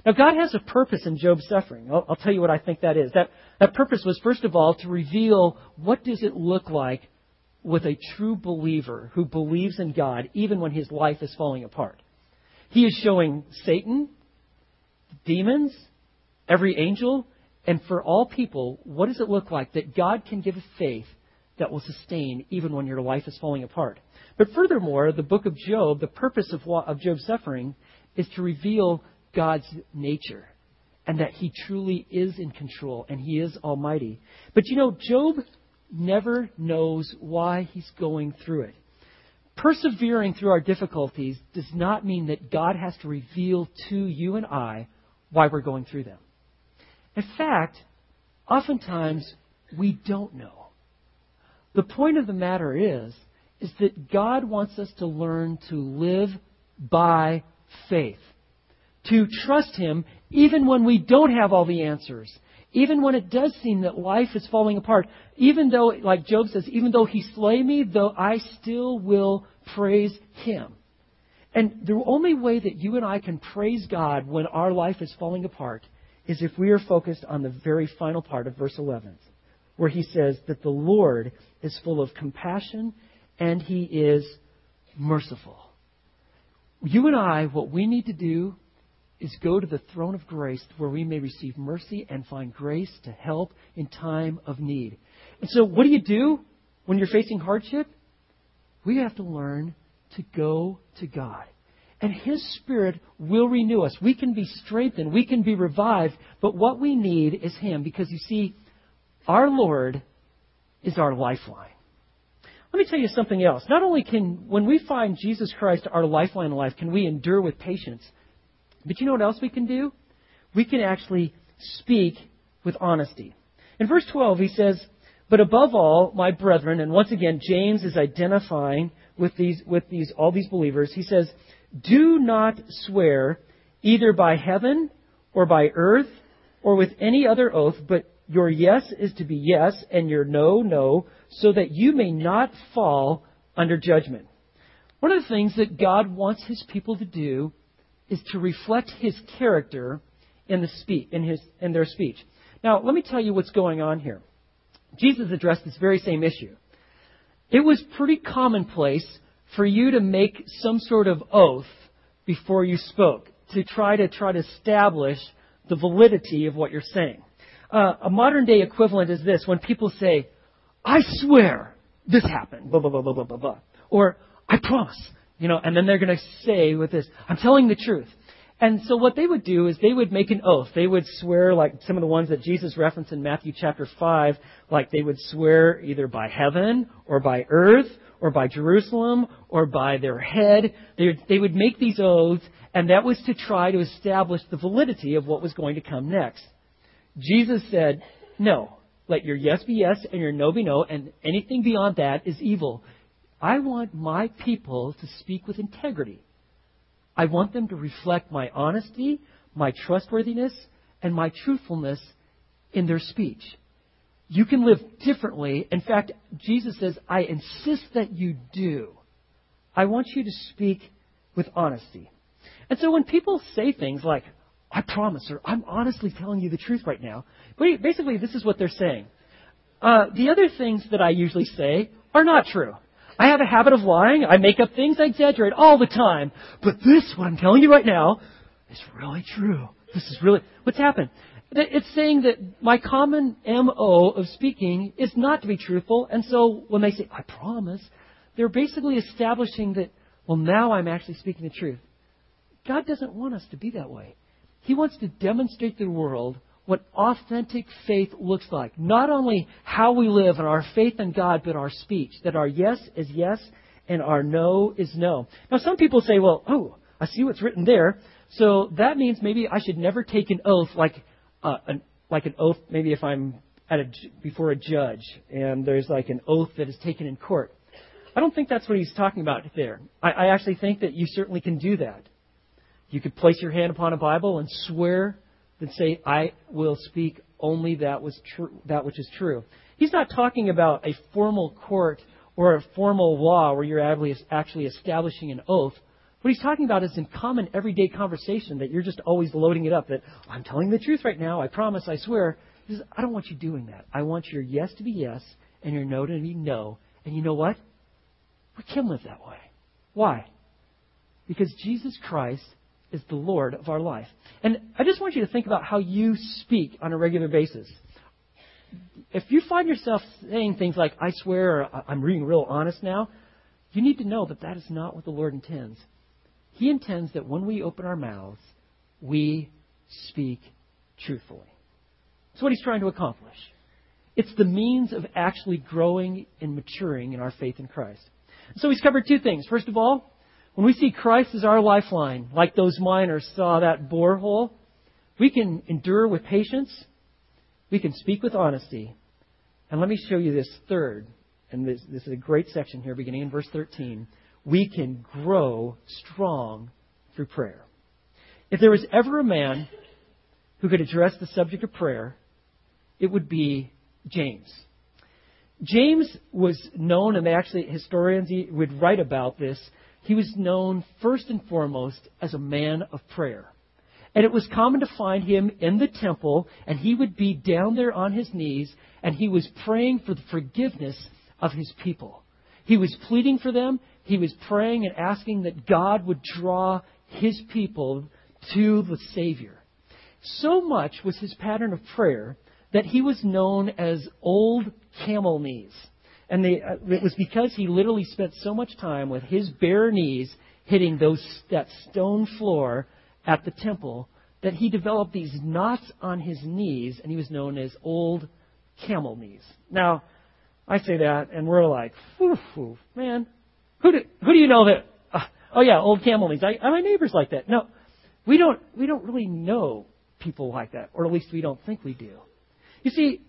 [0.06, 1.90] Now, God has a purpose in Job's suffering.
[1.92, 3.12] I'll, I'll, tell you what I think that is.
[3.14, 7.02] That, that purpose was, first of all, to reveal what does it look like
[7.62, 12.02] with a true believer who believes in God even when his life is falling apart.
[12.70, 14.10] He is showing Satan,
[15.26, 15.76] demons,
[16.48, 17.28] every angel,
[17.66, 21.06] and for all people, what does it look like that God can give faith
[21.60, 24.00] that will sustain even when your life is falling apart?
[24.38, 27.76] But furthermore, the book of Job, the purpose of, of Job's suffering
[28.16, 30.48] is to reveal God's nature
[31.06, 34.20] and that he truly is in control and he is almighty.
[34.54, 35.38] But you know, Job
[35.92, 38.76] never knows why he's going through it.
[39.56, 44.46] Persevering through our difficulties does not mean that God has to reveal to you and
[44.46, 44.88] I
[45.32, 46.20] why we're going through them.
[47.16, 47.78] In fact,
[48.48, 49.34] oftentimes
[49.76, 50.57] we don't know.
[51.78, 53.14] The point of the matter is,
[53.62, 56.30] is that God wants us to learn to live
[56.78, 57.44] by
[57.88, 58.20] faith.
[59.10, 62.38] To trust Him even when we don't have all the answers
[62.74, 66.68] even when it does seem that life is falling apart, even though, like Job says,
[66.68, 70.74] even though he slay me, though I still will praise him.
[71.56, 75.16] And the only way that you and I can praise God when our life is
[75.18, 75.88] falling apart
[76.28, 79.18] is if we are focused on the very final part of verse 11,
[79.78, 82.94] where he says that the Lord is full of compassion
[83.40, 84.26] and he is
[84.98, 85.58] merciful.
[86.84, 88.56] You and I, what we need to do
[89.20, 92.92] is go to the throne of grace where we may receive mercy and find grace
[93.04, 94.98] to help in time of need.
[95.42, 96.40] And so, what do you do
[96.86, 97.88] when you're facing hardship?
[98.86, 99.74] We have to learn
[100.16, 101.46] to go to God.
[102.00, 103.98] And His Spirit will renew us.
[104.02, 108.10] We can be strengthened, we can be revived, but what we need is Him because
[108.12, 108.56] you see,
[109.28, 110.02] our Lord
[110.84, 111.70] is our lifeline.
[112.74, 113.64] Let me tell you something else.
[113.70, 117.42] Not only can, when we find Jesus Christ our lifeline in life, can we endure
[117.42, 118.04] with patience,
[118.86, 119.92] but you know what else we can do?
[120.56, 122.16] We can actually speak
[122.64, 123.36] with honesty.
[123.80, 124.84] In verse 12, he says,
[125.30, 130.12] But above all, my brethren, and once again, James is identifying with these, with these,
[130.18, 130.92] all these believers.
[130.94, 131.30] He says,
[131.82, 133.40] Do not swear
[133.82, 134.90] either by heaven
[135.34, 136.10] or by earth
[136.62, 140.62] or with any other oath, but your yes is to be yes and your no,
[140.62, 143.24] no, so that you may not fall
[143.56, 144.28] under judgment.
[145.00, 147.54] One of the things that God wants his people to do
[148.10, 150.02] is to reflect his character
[150.48, 152.18] in the speech, in his in their speech.
[152.64, 154.22] Now, let me tell you what's going on here.
[154.98, 156.56] Jesus addressed this very same issue.
[157.52, 159.08] It was pretty commonplace
[159.56, 161.66] for you to make some sort of oath
[162.26, 165.18] before you spoke to try to try to establish
[165.70, 167.22] the validity of what you're saying.
[167.70, 170.30] Uh, a modern day equivalent is this: when people say,
[170.86, 171.76] "I swear
[172.06, 173.58] this happened," blah blah blah blah blah blah, blah.
[173.90, 174.98] or "I promise,"
[175.38, 178.08] you know, and then they're going to say with this, "I'm telling the truth."
[178.60, 180.70] And so what they would do is they would make an oath.
[180.74, 184.36] They would swear like some of the ones that Jesus referenced in Matthew chapter 5,
[184.72, 187.86] like they would swear either by heaven or by earth
[188.20, 190.74] or by Jerusalem or by their head.
[190.98, 194.58] They would, they would make these oaths and that was to try to establish the
[194.58, 196.44] validity of what was going to come next.
[197.18, 198.02] Jesus said,
[198.40, 198.74] no.
[199.10, 202.42] Let your yes be yes and your no be no and anything beyond that is
[202.42, 202.84] evil.
[203.42, 206.22] I want my people to speak with integrity.
[207.16, 209.22] I want them to reflect my honesty,
[209.56, 210.54] my trustworthiness,
[211.02, 212.02] and my truthfulness
[212.74, 213.42] in their speech.
[214.28, 215.68] You can live differently.
[215.72, 218.90] In fact, Jesus says, I insist that you do.
[219.76, 220.82] I want you to speak
[221.36, 222.12] with honesty.
[222.70, 224.24] And so when people say things like,
[224.78, 227.26] I promise, or I'm honestly telling you the truth right now,
[227.58, 229.08] basically this is what they're saying.
[229.82, 232.74] Uh, the other things that I usually say are not true.
[233.18, 234.24] I have a habit of lying.
[234.24, 234.98] I make up things.
[235.00, 236.32] I exaggerate all the time.
[236.62, 238.22] But this, what I'm telling you right now,
[238.70, 239.68] is really true.
[239.96, 241.10] This is really, what's happened?
[241.50, 246.08] It's saying that my common MO of speaking is not to be truthful.
[246.12, 247.82] And so when they say, I promise,
[248.36, 249.90] they're basically establishing that,
[250.28, 251.80] well, now I'm actually speaking the truth.
[252.68, 254.16] God doesn't want us to be that way.
[254.68, 258.78] He wants to demonstrate to the world what authentic faith looks like.
[258.78, 262.12] Not only how we live and our faith in God, but our speech.
[262.26, 263.40] That our yes is yes
[263.88, 265.30] and our no is no.
[265.50, 268.00] Now, some people say, well, oh, I see what's written there.
[268.32, 271.02] So that means maybe I should never take an oath like,
[271.44, 273.36] uh, an, like an oath, maybe if I'm
[273.70, 273.86] at a,
[274.22, 277.54] before a judge and there's like an oath that is taken in court.
[278.18, 279.80] I don't think that's what he's talking about there.
[280.04, 282.10] I, I actually think that you certainly can do that.
[282.90, 285.18] You could place your hand upon a Bible and swear
[285.60, 289.44] and say, I will speak only that, was true, that which is true.
[289.78, 292.02] He's not talking about a formal court
[292.36, 295.74] or a formal law where you're actually establishing an oath.
[296.22, 299.74] What he's talking about is in common everyday conversation that you're just always loading it
[299.74, 302.38] up that I'm telling the truth right now, I promise, I swear.
[302.66, 303.86] He says, I don't want you doing that.
[303.94, 305.22] I want your yes to be yes
[305.62, 306.80] and your no to be no.
[307.06, 307.58] And you know what?
[308.58, 309.38] We can live that way.
[309.94, 310.26] Why?
[311.28, 312.44] Because Jesus Christ
[312.92, 314.08] is the Lord of our life.
[314.44, 317.70] And I just want you to think about how you speak on a regular basis.
[319.12, 323.10] If you find yourself saying things like, I swear, or I'm being real honest now,
[323.72, 325.78] you need to know that that is not what the Lord intends.
[326.54, 328.42] He intends that when we open our mouths,
[329.02, 329.50] we
[330.10, 330.40] speak
[331.06, 331.48] truthfully.
[332.34, 333.36] That's what He's trying to accomplish.
[334.16, 338.02] It's the means of actually growing and maturing in our faith in Christ.
[338.58, 339.46] So He's covered two things.
[339.48, 340.12] First of all,
[340.58, 344.50] when we see Christ as our lifeline, like those miners saw that borehole,
[345.20, 346.74] we can endure with patience.
[347.70, 348.96] We can speak with honesty.
[349.70, 351.06] And let me show you this third,
[351.52, 354.08] and this, this is a great section here, beginning in verse 13.
[354.46, 356.72] We can grow strong
[357.16, 357.64] through prayer.
[358.50, 359.68] If there was ever a man
[360.62, 362.16] who could address the subject of prayer,
[363.00, 363.72] it would be
[364.08, 364.52] James.
[365.62, 369.60] James was known, and actually, historians would write about this,
[370.08, 373.52] he was known first and foremost as a man of prayer.
[374.16, 377.76] And it was common to find him in the temple, and he would be down
[377.76, 380.98] there on his knees, and he was praying for the forgiveness
[381.42, 382.24] of his people.
[382.64, 383.82] He was pleading for them.
[384.04, 388.06] He was praying and asking that God would draw his people
[388.54, 389.62] to the Savior.
[390.22, 392.38] So much was his pattern of prayer
[392.72, 394.72] that he was known as Old
[395.06, 395.74] Camel Knees.
[396.30, 399.92] And they, uh, it was because he literally spent so much time with his bare
[399.92, 400.34] knees
[400.66, 402.88] hitting those, that stone floor
[403.26, 404.10] at the temple
[404.42, 408.28] that he developed these knots on his knees, and he was known as Old
[408.86, 409.42] Camel Knees.
[409.72, 410.04] Now,
[410.68, 413.26] I say that, and we're like, whew, whew, man,
[413.80, 414.86] who do, who do you know that?
[415.12, 416.44] Uh, oh yeah, Old Camel Knees.
[416.44, 417.48] I, my neighbor's like that.
[417.48, 417.68] No,
[418.26, 418.60] we don't.
[418.76, 419.86] We don't really know
[420.20, 422.20] people like that, or at least we don't think we do.
[422.84, 423.22] You see,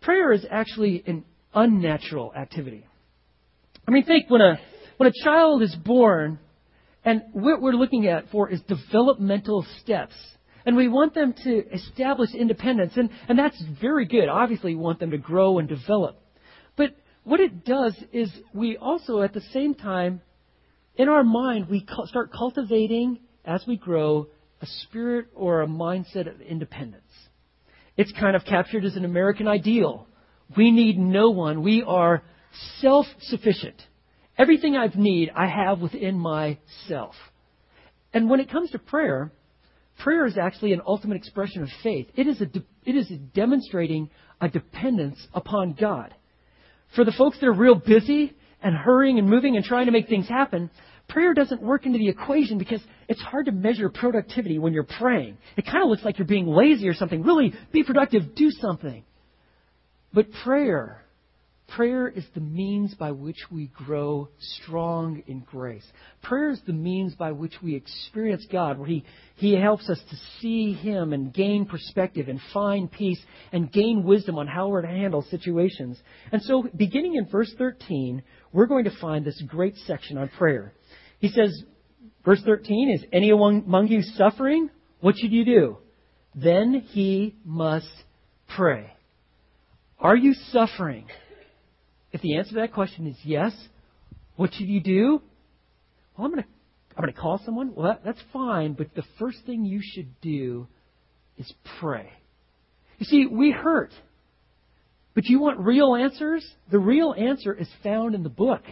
[0.00, 1.24] prayer is actually an
[1.58, 2.86] unnatural activity.
[3.86, 4.58] I mean, think when a
[4.96, 6.38] when a child is born,
[7.04, 10.14] and what we're looking at for is developmental steps.
[10.66, 14.28] And we want them to establish independence, and, and that's very good.
[14.28, 16.20] Obviously, we want them to grow and develop.
[16.76, 16.90] But
[17.24, 20.20] what it does is we also, at the same time,
[20.96, 24.26] in our mind, we start cultivating, as we grow,
[24.60, 27.04] a spirit or a mindset of independence.
[27.96, 30.06] It's kind of captured as an American ideal.
[30.56, 31.62] We need no one.
[31.62, 32.22] We are
[32.80, 33.80] self sufficient.
[34.36, 37.14] Everything I need, I have within myself.
[38.14, 39.32] And when it comes to prayer,
[39.98, 42.08] prayer is actually an ultimate expression of faith.
[42.14, 46.14] It is, a de- it is demonstrating a dependence upon God.
[46.94, 48.32] For the folks that are real busy
[48.62, 50.70] and hurrying and moving and trying to make things happen,
[51.08, 55.36] prayer doesn't work into the equation because it's hard to measure productivity when you're praying.
[55.56, 57.22] It kind of looks like you're being lazy or something.
[57.22, 59.04] Really, be productive, do something.
[60.12, 61.04] But prayer,
[61.68, 65.84] prayer is the means by which we grow strong in grace.
[66.22, 69.04] Prayer is the means by which we experience God, where He,
[69.36, 73.20] he helps us to see Him and gain perspective and find peace
[73.52, 75.98] and gain wisdom on how we're to handle situations.
[76.32, 80.72] And so, beginning in verse 13, we're going to find this great section on prayer.
[81.18, 81.62] He says,
[82.24, 84.70] verse 13, Is anyone among you suffering?
[85.00, 85.78] What should you do?
[86.34, 87.90] Then he must
[88.48, 88.92] pray.
[90.00, 91.06] Are you suffering?
[92.12, 93.52] If the answer to that question is yes,
[94.36, 95.20] what should you do?
[96.16, 96.48] Well, I'm going to
[96.96, 97.74] I'm going to call someone.
[97.76, 100.66] Well, that, that's fine, but the first thing you should do
[101.36, 102.10] is pray.
[102.98, 103.92] You see, we hurt.
[105.14, 106.44] But you want real answers?
[106.72, 108.62] The real answer is found in the book.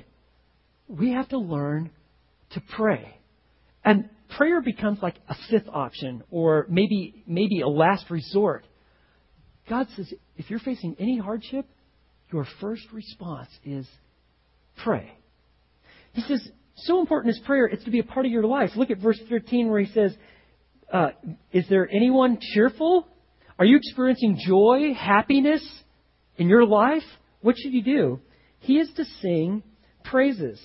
[0.89, 1.91] We have to learn
[2.55, 3.17] to pray.
[3.85, 8.66] And prayer becomes like a fifth option or maybe maybe a last resort.
[9.69, 11.67] God says if you're facing any hardship,
[12.33, 13.87] your first response is
[14.83, 15.13] pray.
[16.13, 18.71] He says, so important is prayer, it's to be a part of your life.
[18.77, 20.15] Look at verse 13 where he says,
[20.93, 21.11] uh,
[21.53, 23.07] Is there anyone cheerful?
[23.59, 25.67] Are you experiencing joy, happiness
[26.37, 27.03] in your life?
[27.41, 28.21] What should you do?
[28.61, 29.63] He is to sing
[30.05, 30.61] praises.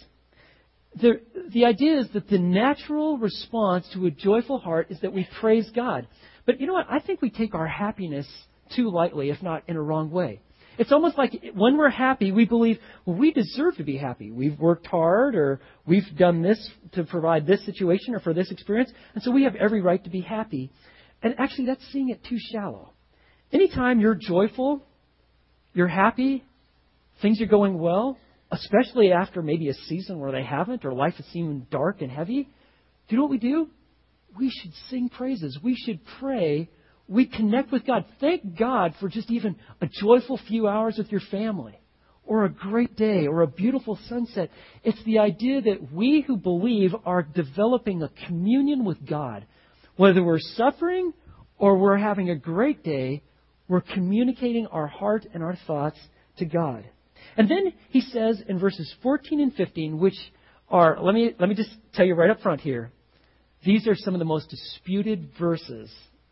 [0.95, 1.21] The,
[1.53, 5.69] the idea is that the natural response to a joyful heart is that we praise
[5.73, 6.07] God.
[6.45, 6.87] But you know what?
[6.89, 8.27] I think we take our happiness
[8.75, 10.41] too lightly, if not in a wrong way.
[10.77, 14.31] It's almost like when we're happy, we believe, well, we deserve to be happy.
[14.31, 18.91] We've worked hard, or we've done this to provide this situation or for this experience,
[19.13, 20.71] and so we have every right to be happy.
[21.21, 22.93] And actually, that's seeing it too shallow.
[23.51, 24.81] Anytime you're joyful,
[25.73, 26.43] you're happy,
[27.21, 28.17] things are going well,
[28.49, 32.43] especially after maybe a season where they haven't, or life has seemed dark and heavy,
[32.43, 33.67] do you know what we do?
[34.37, 35.59] We should sing praises.
[35.61, 36.69] We should pray
[37.11, 38.05] we connect with God.
[38.21, 41.77] Thank God for just even a joyful few hours with your family,
[42.23, 44.49] or a great day, or a beautiful sunset.
[44.85, 49.45] It's the idea that we who believe are developing a communion with God.
[49.97, 51.11] Whether we're suffering
[51.57, 53.23] or we're having a great day,
[53.67, 55.99] we're communicating our heart and our thoughts
[56.37, 56.85] to God.
[57.35, 60.17] And then he says in verses 14 and 15, which
[60.69, 62.89] are, let me, let me just tell you right up front here,
[63.65, 65.91] these are some of the most disputed verses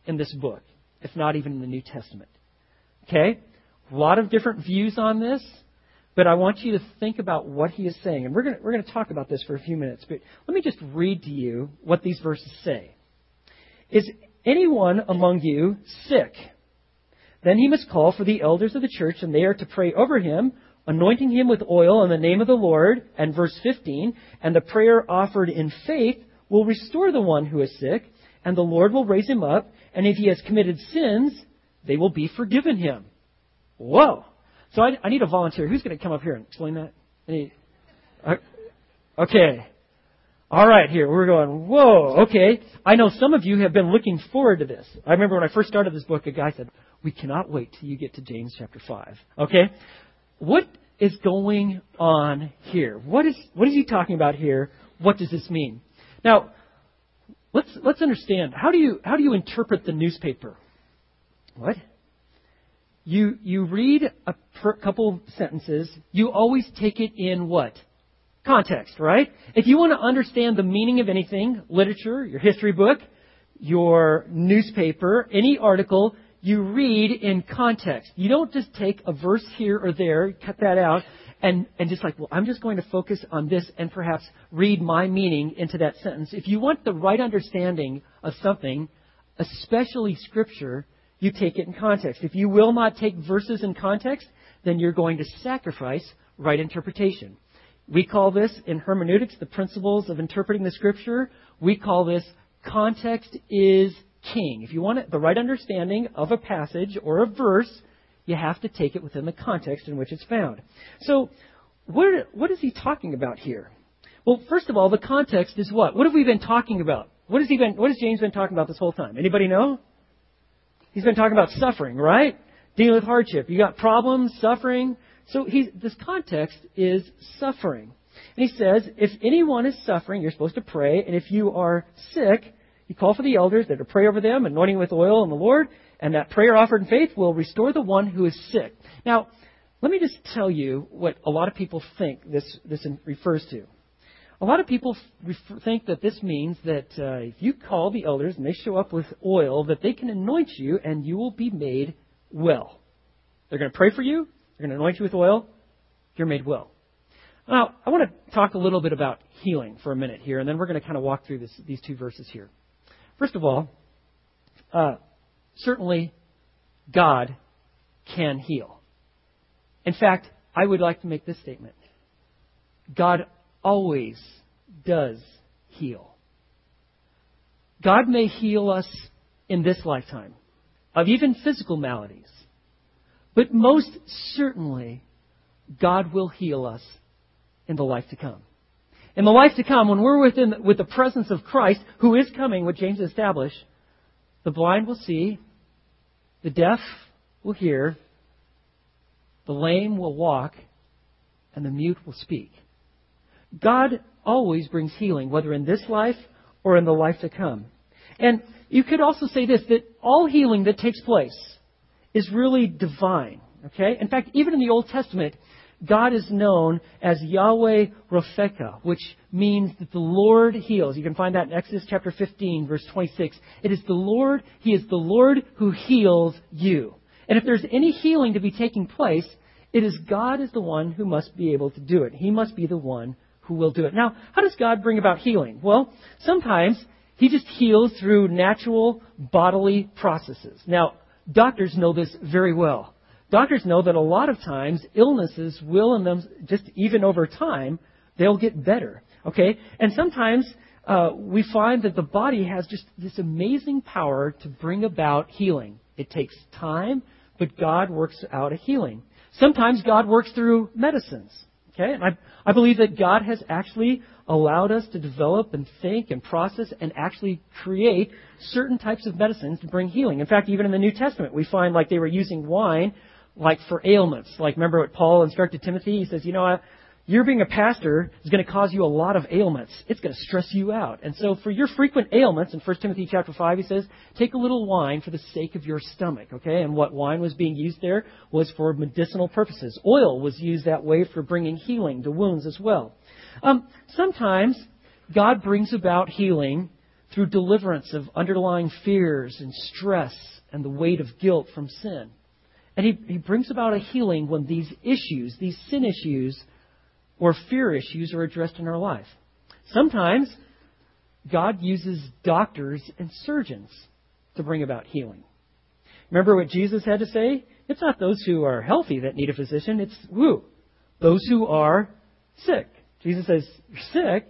[0.09, 0.63] in this book,
[1.01, 2.29] if not even in the New Testament.
[3.07, 3.39] Okay?
[3.91, 5.41] A lot of different views on this,
[6.15, 8.25] but I want you to think about what he is saying.
[8.25, 10.61] And we're going we're to talk about this for a few minutes, but let me
[10.61, 12.95] just read to you what these verses say.
[13.89, 14.09] Is
[14.45, 16.33] anyone among you sick?
[17.43, 19.93] Then he must call for the elders of the church, and they are to pray
[19.93, 20.53] over him,
[20.87, 23.07] anointing him with oil in the name of the Lord.
[23.17, 26.17] And verse 15, and the prayer offered in faith
[26.49, 28.03] will restore the one who is sick,
[28.45, 31.39] and the Lord will raise him up, and if he has committed sins,
[31.85, 33.05] they will be forgiven him.
[33.77, 34.25] Whoa.
[34.73, 35.67] So I, I need a volunteer.
[35.67, 36.93] Who's going to come up here and explain that?
[37.27, 37.53] Any,
[39.17, 39.67] okay.
[40.51, 41.67] All right, here we're going.
[41.67, 42.59] Whoa, okay.
[42.83, 44.85] I know some of you have been looking forward to this.
[45.05, 46.71] I remember when I first started this book, a guy said,
[47.03, 49.69] "We cannot wait till you get to James chapter five." Okay,
[50.39, 52.97] what is going on here?
[52.97, 54.71] What is what is he talking about here?
[54.97, 55.81] What does this mean?
[56.23, 56.49] Now,
[57.53, 58.53] let's let's understand.
[58.53, 60.55] How do you how do you interpret the newspaper?
[61.55, 61.75] What?
[63.03, 65.89] You you read a per, couple sentences.
[66.11, 67.73] You always take it in what?
[68.45, 69.31] context, right?
[69.55, 72.99] If you want to understand the meaning of anything, literature, your history book,
[73.59, 78.11] your newspaper, any article, you read in context.
[78.15, 81.03] You don't just take a verse here or there, cut that out,
[81.41, 84.81] and, and just like, well, I'm just going to focus on this and perhaps read
[84.81, 86.29] my meaning into that sentence.
[86.33, 88.89] If you want the right understanding of something,
[89.37, 90.85] especially scripture,
[91.19, 92.23] you take it in context.
[92.23, 94.27] If you will not take verses in context,
[94.65, 96.05] then you're going to sacrifice
[96.37, 97.37] right interpretation.
[97.87, 101.31] We call this in hermeneutics the principles of interpreting the scripture.
[101.59, 102.23] We call this
[102.65, 103.93] context is
[104.33, 104.63] king.
[104.63, 107.81] If you want the right understanding of a passage or a verse,
[108.29, 110.61] you have to take it within the context in which it's found.
[111.01, 111.29] So,
[111.87, 113.71] what, what is he talking about here?
[114.25, 115.95] Well, first of all, the context is what?
[115.95, 117.09] What have we been talking about?
[117.25, 117.75] What has he been?
[117.75, 119.17] What has James been talking about this whole time?
[119.17, 119.79] Anybody know?
[120.91, 122.39] He's been talking about suffering, right?
[122.77, 123.49] Dealing with hardship.
[123.49, 124.95] You got problems, suffering.
[125.29, 127.93] So this context is suffering.
[128.35, 131.85] And he says, if anyone is suffering, you're supposed to pray, and if you are
[132.13, 132.53] sick,
[132.87, 135.35] you call for the elders that to pray over them, anointing with oil in the
[135.35, 135.67] Lord,
[135.99, 138.75] and that prayer offered in faith will restore the one who is sick.
[139.05, 139.27] Now,
[139.81, 143.63] let me just tell you what a lot of people think this, this refers to.
[144.41, 148.05] A lot of people refer, think that this means that uh, if you call the
[148.05, 151.31] elders and they show up with oil, that they can anoint you and you will
[151.31, 151.93] be made
[152.31, 152.79] well.
[153.49, 155.47] They're going to pray for you, they're going to anoint you with oil.
[156.15, 156.71] You're made well.
[157.47, 160.47] Now, I want to talk a little bit about healing for a minute here, and
[160.47, 162.49] then we're going to kind of walk through this, these two verses here.
[163.17, 163.69] First of all,
[164.71, 164.95] uh,
[165.59, 166.13] certainly
[166.91, 167.35] God
[168.15, 168.79] can heal.
[169.85, 171.75] In fact, I would like to make this statement
[172.95, 173.25] God
[173.63, 174.19] always
[174.85, 175.19] does
[175.67, 176.15] heal.
[177.81, 178.87] God may heal us
[179.47, 180.33] in this lifetime
[180.95, 182.29] of even physical maladies.
[183.35, 183.89] But most
[184.35, 185.03] certainly,
[185.79, 186.81] God will heal us
[187.67, 188.41] in the life to come.
[189.15, 192.29] In the life to come, when we're within, with the presence of Christ, who is
[192.35, 193.57] coming, what James established,
[194.43, 195.39] the blind will see,
[196.43, 196.79] the deaf
[197.43, 197.97] will hear,
[199.45, 200.53] the lame will walk,
[201.55, 202.51] and the mute will speak.
[203.59, 206.15] God always brings healing, whether in this life
[206.63, 207.65] or in the life to come.
[208.19, 211.35] And you could also say this, that all healing that takes place
[212.13, 213.41] is really divine.
[213.65, 213.97] Okay?
[213.99, 215.35] In fact, even in the Old Testament,
[215.85, 220.97] God is known as Yahweh Ropheka, which means that the Lord heals.
[220.97, 223.37] You can find that in Exodus chapter 15, verse 26.
[223.63, 226.95] It is the Lord, He is the Lord who heals you.
[227.27, 229.27] And if there's any healing to be taking place,
[229.71, 232.13] it is God is the one who must be able to do it.
[232.13, 233.93] He must be the one who will do it.
[233.93, 235.59] Now, how does God bring about healing?
[235.61, 236.83] Well, sometimes
[237.15, 240.59] He just heals through natural bodily processes.
[240.65, 240.93] Now,
[241.31, 242.95] Doctors know this very well.
[243.31, 247.79] Doctors know that a lot of times illnesses will in them just even over time
[248.17, 249.03] they'll get better.
[249.25, 250.51] Okay, and sometimes
[250.87, 255.79] uh, we find that the body has just this amazing power to bring about healing.
[255.97, 257.03] It takes time,
[257.37, 259.03] but God works out a healing.
[259.33, 261.31] Sometimes God works through medicines.
[261.73, 266.11] Okay, and I, I believe that God has actually allowed us to develop and think
[266.11, 268.11] and process and actually create
[268.51, 270.19] certain types of medicines to bring healing.
[270.19, 272.93] In fact, even in the New Testament, we find like they were using wine
[273.39, 274.29] like for ailments.
[274.37, 275.99] Like remember what Paul instructed Timothy?
[275.99, 276.59] He says, you know,
[277.09, 279.71] you're being a pastor is going to cause you a lot of ailments.
[279.87, 280.99] It's going to stress you out.
[281.01, 284.37] And so for your frequent ailments, in 1 Timothy chapter 5, he says, take a
[284.37, 286.61] little wine for the sake of your stomach, okay?
[286.61, 289.79] And what wine was being used there was for medicinal purposes.
[289.83, 292.93] Oil was used that way for bringing healing to wounds as well.
[293.41, 294.55] Um, sometimes
[295.11, 296.69] God brings about healing
[297.15, 300.13] through deliverance of underlying fears and stress
[300.51, 302.11] and the weight of guilt from sin.
[302.79, 306.41] And he, he brings about a healing when these issues, these sin issues,
[307.19, 309.05] or fear issues are addressed in our life.
[309.73, 310.33] Sometimes
[311.29, 313.69] God uses doctors and surgeons
[314.35, 315.25] to bring about healing.
[316.09, 317.43] Remember what Jesus had to say?
[317.67, 320.45] It's not those who are healthy that need a physician, it's who?
[321.01, 321.89] Those who are
[322.45, 322.69] sick.
[323.03, 324.27] Jesus says, You're sick,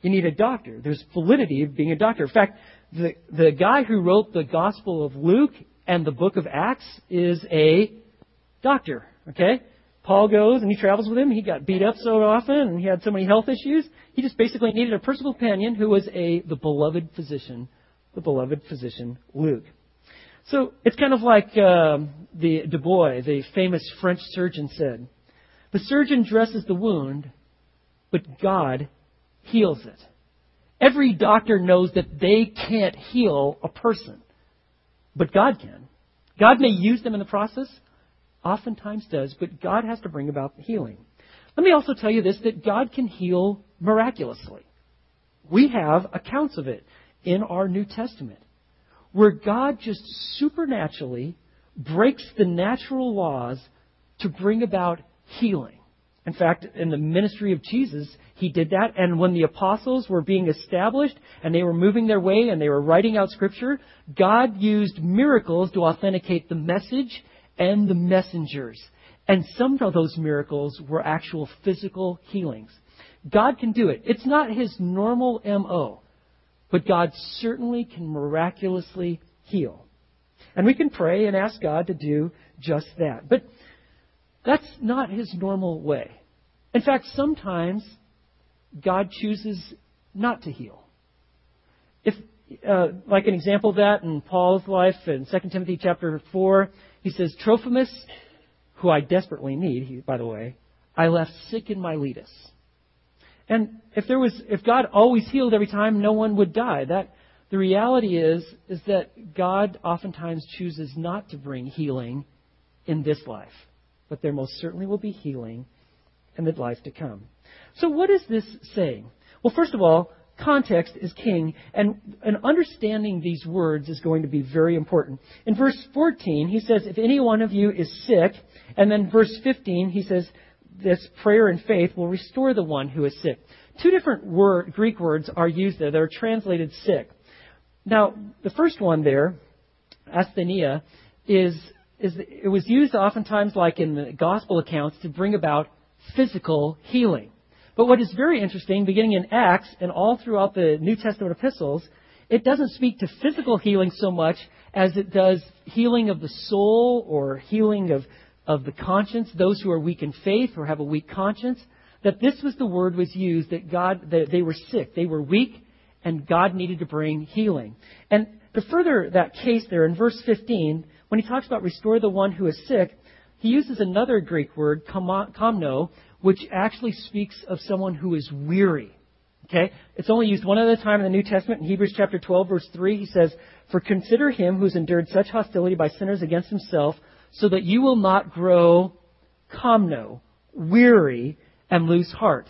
[0.00, 0.80] you need a doctor.
[0.82, 2.22] There's validity of being a doctor.
[2.22, 2.56] In fact,
[2.94, 5.52] the, the guy who wrote the Gospel of Luke
[5.86, 7.92] and the book of Acts is a
[8.62, 9.06] doctor.
[9.28, 9.62] Okay?
[10.02, 11.30] Paul goes and he travels with him.
[11.30, 13.86] He got beat up so often and he had so many health issues.
[14.14, 17.68] He just basically needed a personal companion who was a the beloved physician,
[18.14, 19.64] the beloved physician Luke.
[20.46, 21.98] So it's kind of like uh,
[22.34, 25.06] the Du Bois, the famous French surgeon, said:
[25.72, 27.30] "The surgeon dresses the wound,
[28.10, 28.88] but God
[29.42, 30.00] heals it."
[30.80, 34.20] Every doctor knows that they can't heal a person,
[35.14, 35.88] but God can.
[36.38, 37.68] God may use them in the process,
[38.44, 40.98] oftentimes does, but God has to bring about healing.
[41.56, 44.62] Let me also tell you this that God can heal miraculously.
[45.50, 46.86] We have accounts of it
[47.24, 48.40] in our New Testament
[49.12, 50.02] where God just
[50.38, 51.36] supernaturally
[51.76, 53.60] breaks the natural laws
[54.20, 55.00] to bring about
[55.38, 55.78] healing.
[56.24, 58.94] In fact, in the ministry of Jesus, he did that.
[58.96, 62.68] And when the apostles were being established and they were moving their way and they
[62.68, 63.80] were writing out scripture,
[64.16, 67.24] God used miracles to authenticate the message
[67.58, 68.80] and the messengers.
[69.26, 72.70] And some of those miracles were actual physical healings.
[73.28, 74.02] God can do it.
[74.04, 76.02] It's not his normal MO,
[76.70, 79.86] but God certainly can miraculously heal.
[80.54, 83.28] And we can pray and ask God to do just that.
[83.28, 83.44] But
[84.44, 86.10] that's not his normal way.
[86.74, 87.84] In fact, sometimes
[88.80, 89.74] God chooses
[90.14, 90.82] not to heal.
[92.04, 92.14] If,
[92.66, 96.70] uh, like an example of that in Paul's life in 2 Timothy chapter 4,
[97.02, 97.90] he says, Trophimus,
[98.74, 100.56] who I desperately need, he, by the way,
[100.96, 102.30] I left sick in Miletus.
[103.48, 106.84] And if there was, if God always healed every time, no one would die.
[106.86, 107.14] That,
[107.50, 112.24] the reality is, is that God oftentimes chooses not to bring healing
[112.86, 113.52] in this life.
[114.12, 115.64] But there most certainly will be healing
[116.36, 117.22] in the life to come.
[117.76, 118.44] So what is this
[118.74, 119.10] saying?
[119.42, 124.28] Well, first of all, context is king, and, and understanding these words is going to
[124.28, 125.18] be very important.
[125.46, 128.32] In verse 14, he says, If any one of you is sick,
[128.76, 130.28] and then verse 15, he says,
[130.84, 133.38] This prayer and faith will restore the one who is sick.
[133.82, 137.08] Two different word, Greek words are used there They're translated sick.
[137.86, 138.12] Now,
[138.44, 139.36] the first one there,
[140.14, 140.82] asthenia,
[141.26, 141.58] is,
[142.02, 145.68] is it was used oftentimes, like in the gospel accounts, to bring about
[146.16, 147.30] physical healing.
[147.76, 151.82] But what is very interesting, beginning in Acts and all throughout the New Testament epistles,
[152.28, 154.36] it doesn't speak to physical healing so much
[154.74, 158.04] as it does healing of the soul or healing of,
[158.46, 161.60] of the conscience, those who are weak in faith or have a weak conscience.
[162.04, 165.22] That this was the word was used that God, that they were sick, they were
[165.22, 165.54] weak,
[166.04, 167.76] and God needed to bring healing.
[168.10, 172.08] And to further that case there in verse 15, when he talks about restore the
[172.08, 172.98] one who is sick,
[173.36, 175.90] he uses another Greek word, komno,
[176.22, 178.96] which actually speaks of someone who is weary.
[179.44, 179.72] Okay?
[179.94, 181.60] It's only used one other time in the New Testament.
[181.60, 183.30] In Hebrews chapter 12, verse 3, he says,
[183.70, 186.96] For consider him who's endured such hostility by sinners against himself,
[187.32, 188.94] so that you will not grow
[189.54, 190.22] komno,
[190.54, 191.36] weary,
[191.68, 192.46] and lose heart.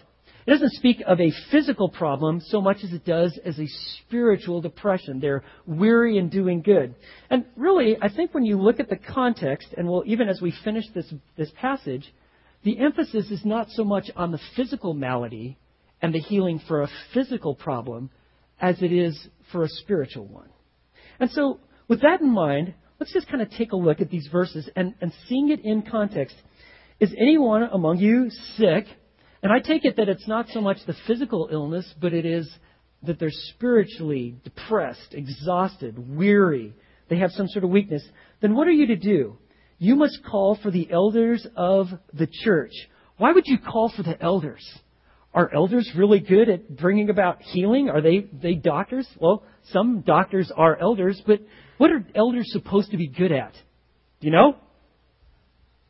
[0.47, 3.66] It doesn't speak of a physical problem so much as it does as a
[3.99, 5.20] spiritual depression.
[5.20, 6.97] They're weary and doing good.
[7.30, 10.53] And really, I think when you look at the context, and well, even as we
[10.64, 12.12] finish this, this passage,
[12.64, 15.59] the emphasis is not so much on the physical malady
[16.01, 18.11] and the healing for a physical problem
[18.61, 20.49] as it is for a spiritual one.
[21.20, 24.28] And so, with that in mind, let's just kind of take a look at these
[24.30, 26.34] verses and, and seeing it in context.
[26.99, 28.86] Is anyone among you sick?
[29.43, 32.51] And I take it that it's not so much the physical illness, but it is
[33.03, 36.74] that they're spiritually depressed, exhausted, weary,
[37.09, 38.03] they have some sort of weakness.
[38.40, 39.36] Then what are you to do?
[39.82, 42.70] you must call for the elders of the church.
[43.16, 44.64] Why would you call for the elders?
[45.34, 47.88] Are elders really good at bringing about healing?
[47.88, 49.09] Are they, they doctors?
[49.18, 51.40] Well, some doctors are elders, but
[51.78, 53.55] what are elders supposed to be good at?
[54.20, 54.55] Do you know?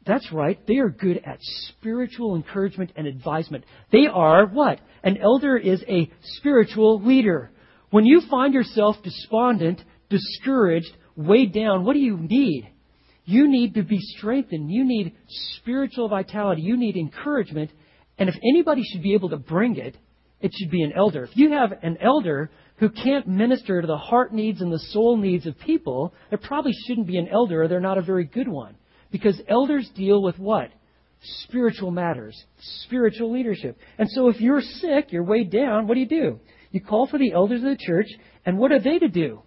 [0.05, 0.59] That's right.
[0.67, 3.65] They are good at spiritual encouragement and advisement.
[3.93, 4.81] They are what?
[5.05, 7.51] An elder is a spiritual leader.
[7.91, 12.69] When you find yourself despondent, discouraged, weighed down, what do you need?
[13.25, 14.71] You need to be strengthened.
[14.71, 16.63] You need spiritual vitality.
[16.63, 17.71] You need encouragement.
[18.19, 19.97] And if anybody should be able to bring it,
[20.41, 21.25] it should be an elder.
[21.25, 25.17] If you have an elder who can't minister to the heart needs and the soul
[25.17, 28.49] needs of people, there probably shouldn't be an elder or they're not a very good
[28.49, 28.75] one.
[29.13, 30.71] Because elders deal with what?
[31.45, 32.43] Spiritual matters,
[32.85, 33.79] spiritual leadership.
[33.99, 36.41] And so if you're sick, you're weighed down, what do you do?
[36.73, 38.09] You call for the elders of the church,
[38.45, 39.43] and what are they to do?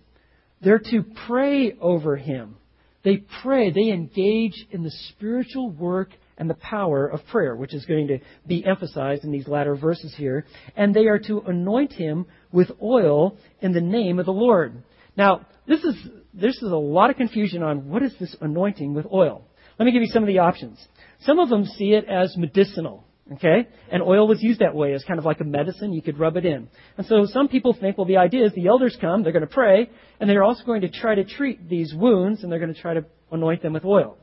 [0.61, 2.55] They're to pray over him.
[3.03, 7.85] They pray, they engage in the spiritual work and the power of prayer, which is
[7.85, 10.45] going to be emphasized in these latter verses here.
[10.75, 14.83] And they are to anoint him with oil in the name of the Lord.
[15.17, 15.95] Now, this is,
[16.33, 19.45] this is a lot of confusion on what is this anointing with oil.
[19.77, 20.79] Let me give you some of the options.
[21.21, 23.05] Some of them see it as medicinal.
[23.33, 23.67] Okay?
[23.91, 25.93] And oil was used that way as kind of like a medicine.
[25.93, 26.67] You could rub it in.
[26.97, 29.53] And so some people think, well, the idea is the elders come, they're going to
[29.53, 32.79] pray, and they're also going to try to treat these wounds, and they're going to
[32.79, 34.17] try to anoint them with oil.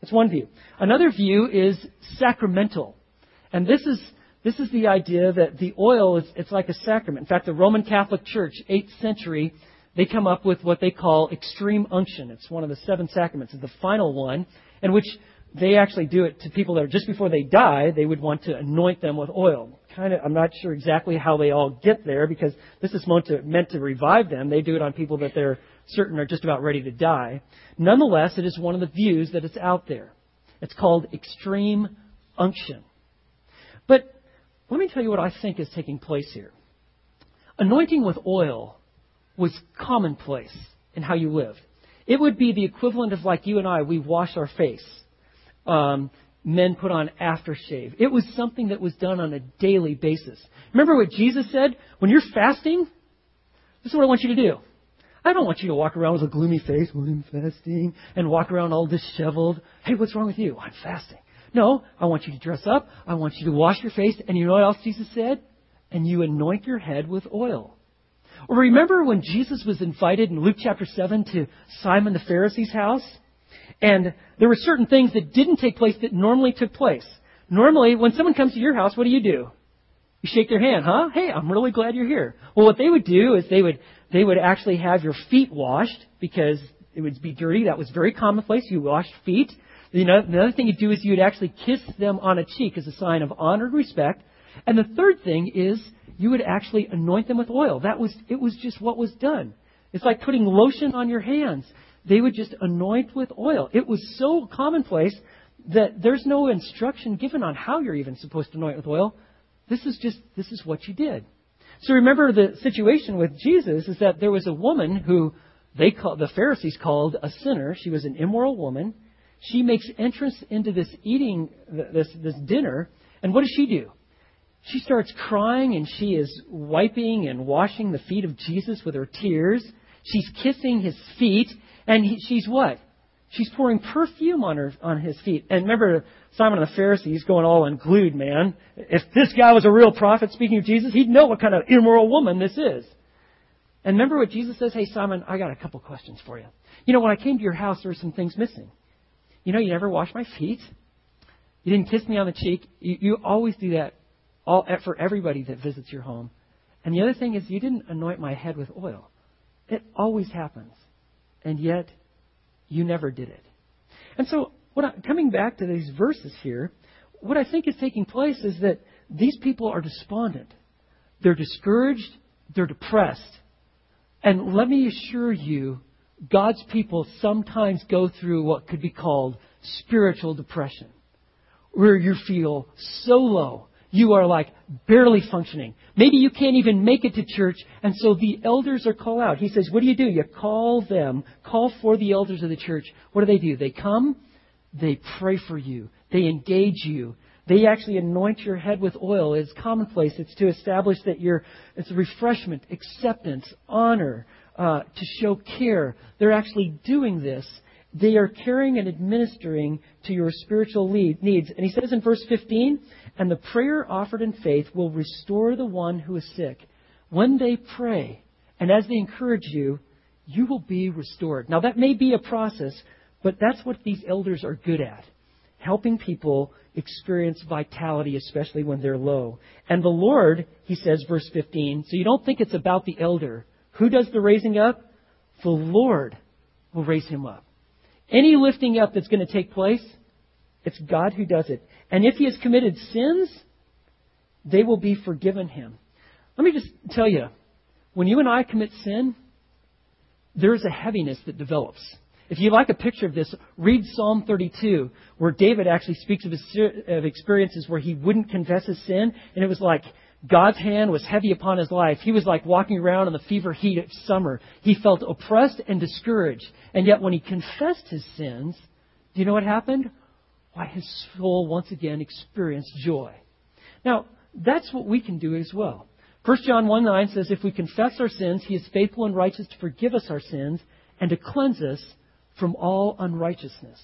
[0.00, 0.48] That's one view.
[0.78, 1.76] Another view is
[2.16, 2.96] sacramental.
[3.52, 4.00] And this is,
[4.44, 7.24] this is the idea that the oil is, it's like a sacrament.
[7.24, 9.52] In fact, the Roman Catholic Church, 8th century,
[9.96, 12.30] they come up with what they call extreme unction.
[12.30, 13.52] It's one of the seven sacraments.
[13.52, 14.46] It's the final one,
[14.82, 15.06] in which
[15.54, 18.44] they actually do it to people that are just before they die, they would want
[18.44, 19.78] to anoint them with oil.
[19.94, 23.26] Kind of, I'm not sure exactly how they all get there because this is meant
[23.26, 24.50] to, meant to revive them.
[24.50, 25.58] They do it on people that they're
[25.88, 27.42] certain are just about ready to die.
[27.78, 30.12] Nonetheless, it is one of the views that is out there.
[30.60, 31.96] It's called extreme
[32.36, 32.84] unction.
[33.86, 34.14] But
[34.68, 36.52] let me tell you what I think is taking place here.
[37.58, 38.78] Anointing with oil
[39.36, 40.56] was commonplace
[40.94, 41.60] in how you lived.
[42.08, 44.84] It would be the equivalent of like you and I, we wash our face
[45.66, 46.10] um,
[46.42, 47.96] men put on aftershave.
[47.98, 50.42] It was something that was done on a daily basis.
[50.72, 51.76] Remember what Jesus said?
[51.98, 52.86] When you're fasting,
[53.84, 54.56] this is what I want you to do.
[55.24, 58.30] I don't want you to walk around with a gloomy face when I'm fasting and
[58.30, 59.60] walk around all disheveled.
[59.84, 60.56] Hey, what's wrong with you?
[60.58, 61.18] I'm fasting.
[61.52, 62.88] No, I want you to dress up.
[63.06, 64.20] I want you to wash your face.
[64.26, 65.42] And you know what else Jesus said?
[65.90, 67.77] And you anoint your head with oil.
[68.46, 71.46] Or remember when Jesus was invited in Luke chapter 7 to
[71.82, 73.02] Simon the Pharisee's house?
[73.80, 77.06] And there were certain things that didn't take place that normally took place.
[77.50, 79.50] Normally, when someone comes to your house, what do you do?
[80.22, 81.10] You shake their hand, huh?
[81.14, 82.34] Hey, I'm really glad you're here.
[82.54, 83.78] Well, what they would do is they would
[84.12, 86.60] they would actually have your feet washed because
[86.94, 87.64] it would be dirty.
[87.64, 88.64] That was very commonplace.
[88.68, 89.52] You washed feet.
[89.92, 92.44] You know, the other thing you'd do is you would actually kiss them on a
[92.44, 94.22] cheek as a sign of honor and respect.
[94.66, 95.80] And the third thing is
[96.18, 97.80] you would actually anoint them with oil.
[97.80, 99.54] That was it was just what was done.
[99.92, 101.64] It's like putting lotion on your hands
[102.08, 103.68] they would just anoint with oil.
[103.72, 105.14] It was so commonplace
[105.68, 109.14] that there's no instruction given on how you're even supposed to anoint with oil.
[109.68, 111.24] This is just, this is what you did.
[111.82, 115.34] So remember the situation with Jesus is that there was a woman who
[115.76, 117.76] they call, the Pharisees called a sinner.
[117.78, 118.94] She was an immoral woman.
[119.40, 122.88] She makes entrance into this eating, this, this dinner,
[123.22, 123.92] and what does she do?
[124.68, 129.06] She starts crying and she is wiping and washing the feet of Jesus with her
[129.06, 129.64] tears.
[130.04, 131.48] She's kissing his feet
[131.86, 132.78] and he, she's what?
[133.30, 135.46] She's pouring perfume on her on his feet.
[135.50, 136.04] And remember,
[136.36, 138.54] Simon the Pharisee, he's going all unglued, man.
[138.76, 141.64] If this guy was a real prophet speaking of Jesus, he'd know what kind of
[141.68, 142.86] immoral woman this is.
[143.84, 144.72] And remember what Jesus says?
[144.72, 146.46] Hey, Simon, I got a couple questions for you.
[146.84, 148.70] You know, when I came to your house, there were some things missing.
[149.44, 150.60] You know, you never washed my feet.
[151.64, 152.66] You didn't kiss me on the cheek.
[152.80, 153.94] You, you always do that
[154.48, 156.30] all, for everybody that visits your home.
[156.84, 159.10] And the other thing is, you didn't anoint my head with oil.
[159.68, 160.72] It always happens
[161.42, 161.88] and yet
[162.68, 163.44] you never did it.
[164.16, 166.72] And so, what I, coming back to these verses here,
[167.20, 168.80] what I think is taking place is that
[169.10, 170.52] these people are despondent.
[171.22, 172.10] They're discouraged.
[172.54, 173.22] They're depressed.
[174.22, 175.80] And let me assure you,
[176.30, 180.88] God's people sometimes go through what could be called spiritual depression,
[181.72, 182.68] where you feel
[183.04, 184.48] so low, you are like
[184.86, 185.74] barely functioning.
[185.96, 189.38] Maybe you can't even make it to church, and so the elders are called out.
[189.38, 190.04] He says, What do you do?
[190.04, 192.84] You call them, call for the elders of the church.
[193.12, 193.56] What do they do?
[193.56, 194.16] They come,
[194.78, 197.16] they pray for you, they engage you.
[197.46, 199.32] They actually anoint your head with oil.
[199.32, 200.12] It's commonplace.
[200.18, 201.44] It's to establish that you're,
[201.76, 205.96] it's a refreshment, acceptance, honor, uh, to show care.
[206.18, 207.46] They're actually doing this
[207.94, 211.50] they are caring and administering to your spiritual needs.
[211.50, 212.80] And he says in verse 15,
[213.18, 216.58] and the prayer offered in faith will restore the one who is sick.
[217.10, 218.22] When they pray,
[218.60, 219.78] and as they encourage you,
[220.26, 221.48] you will be restored.
[221.48, 222.72] Now, that may be a process,
[223.22, 225.04] but that's what these elders are good at
[225.58, 229.38] helping people experience vitality, especially when they're low.
[229.68, 233.44] And the Lord, he says, verse 15, so you don't think it's about the elder.
[233.72, 234.80] Who does the raising up?
[235.42, 236.16] The Lord
[236.72, 237.44] will raise him up.
[238.10, 239.84] Any lifting up that's going to take place,
[240.68, 241.66] it's God who does it.
[241.90, 243.30] And if he has committed sins,
[244.44, 245.78] they will be forgiven him.
[246.36, 247.28] Let me just tell you,
[247.94, 249.16] when you and I commit sin,
[250.36, 251.80] there is a heaviness that develops.
[252.30, 256.30] If you like a picture of this, read Psalm 32, where David actually speaks of,
[256.30, 259.82] his, of experiences where he wouldn't confess his sin, and it was like
[260.26, 261.98] God's hand was heavy upon his life.
[262.02, 264.40] He was like walking around in the fever heat of summer.
[264.62, 266.46] He felt oppressed and discouraged.
[266.74, 268.56] And yet when he confessed his sins,
[269.14, 269.90] do you know what happened?
[270.58, 273.14] Why, his soul once again experienced joy.
[273.84, 275.86] Now, that's what we can do as well.
[276.24, 279.46] 1 John 1 9 says, If we confess our sins, he is faithful and righteous
[279.46, 280.60] to forgive us our sins
[281.00, 281.80] and to cleanse us
[282.40, 283.80] from all unrighteousness.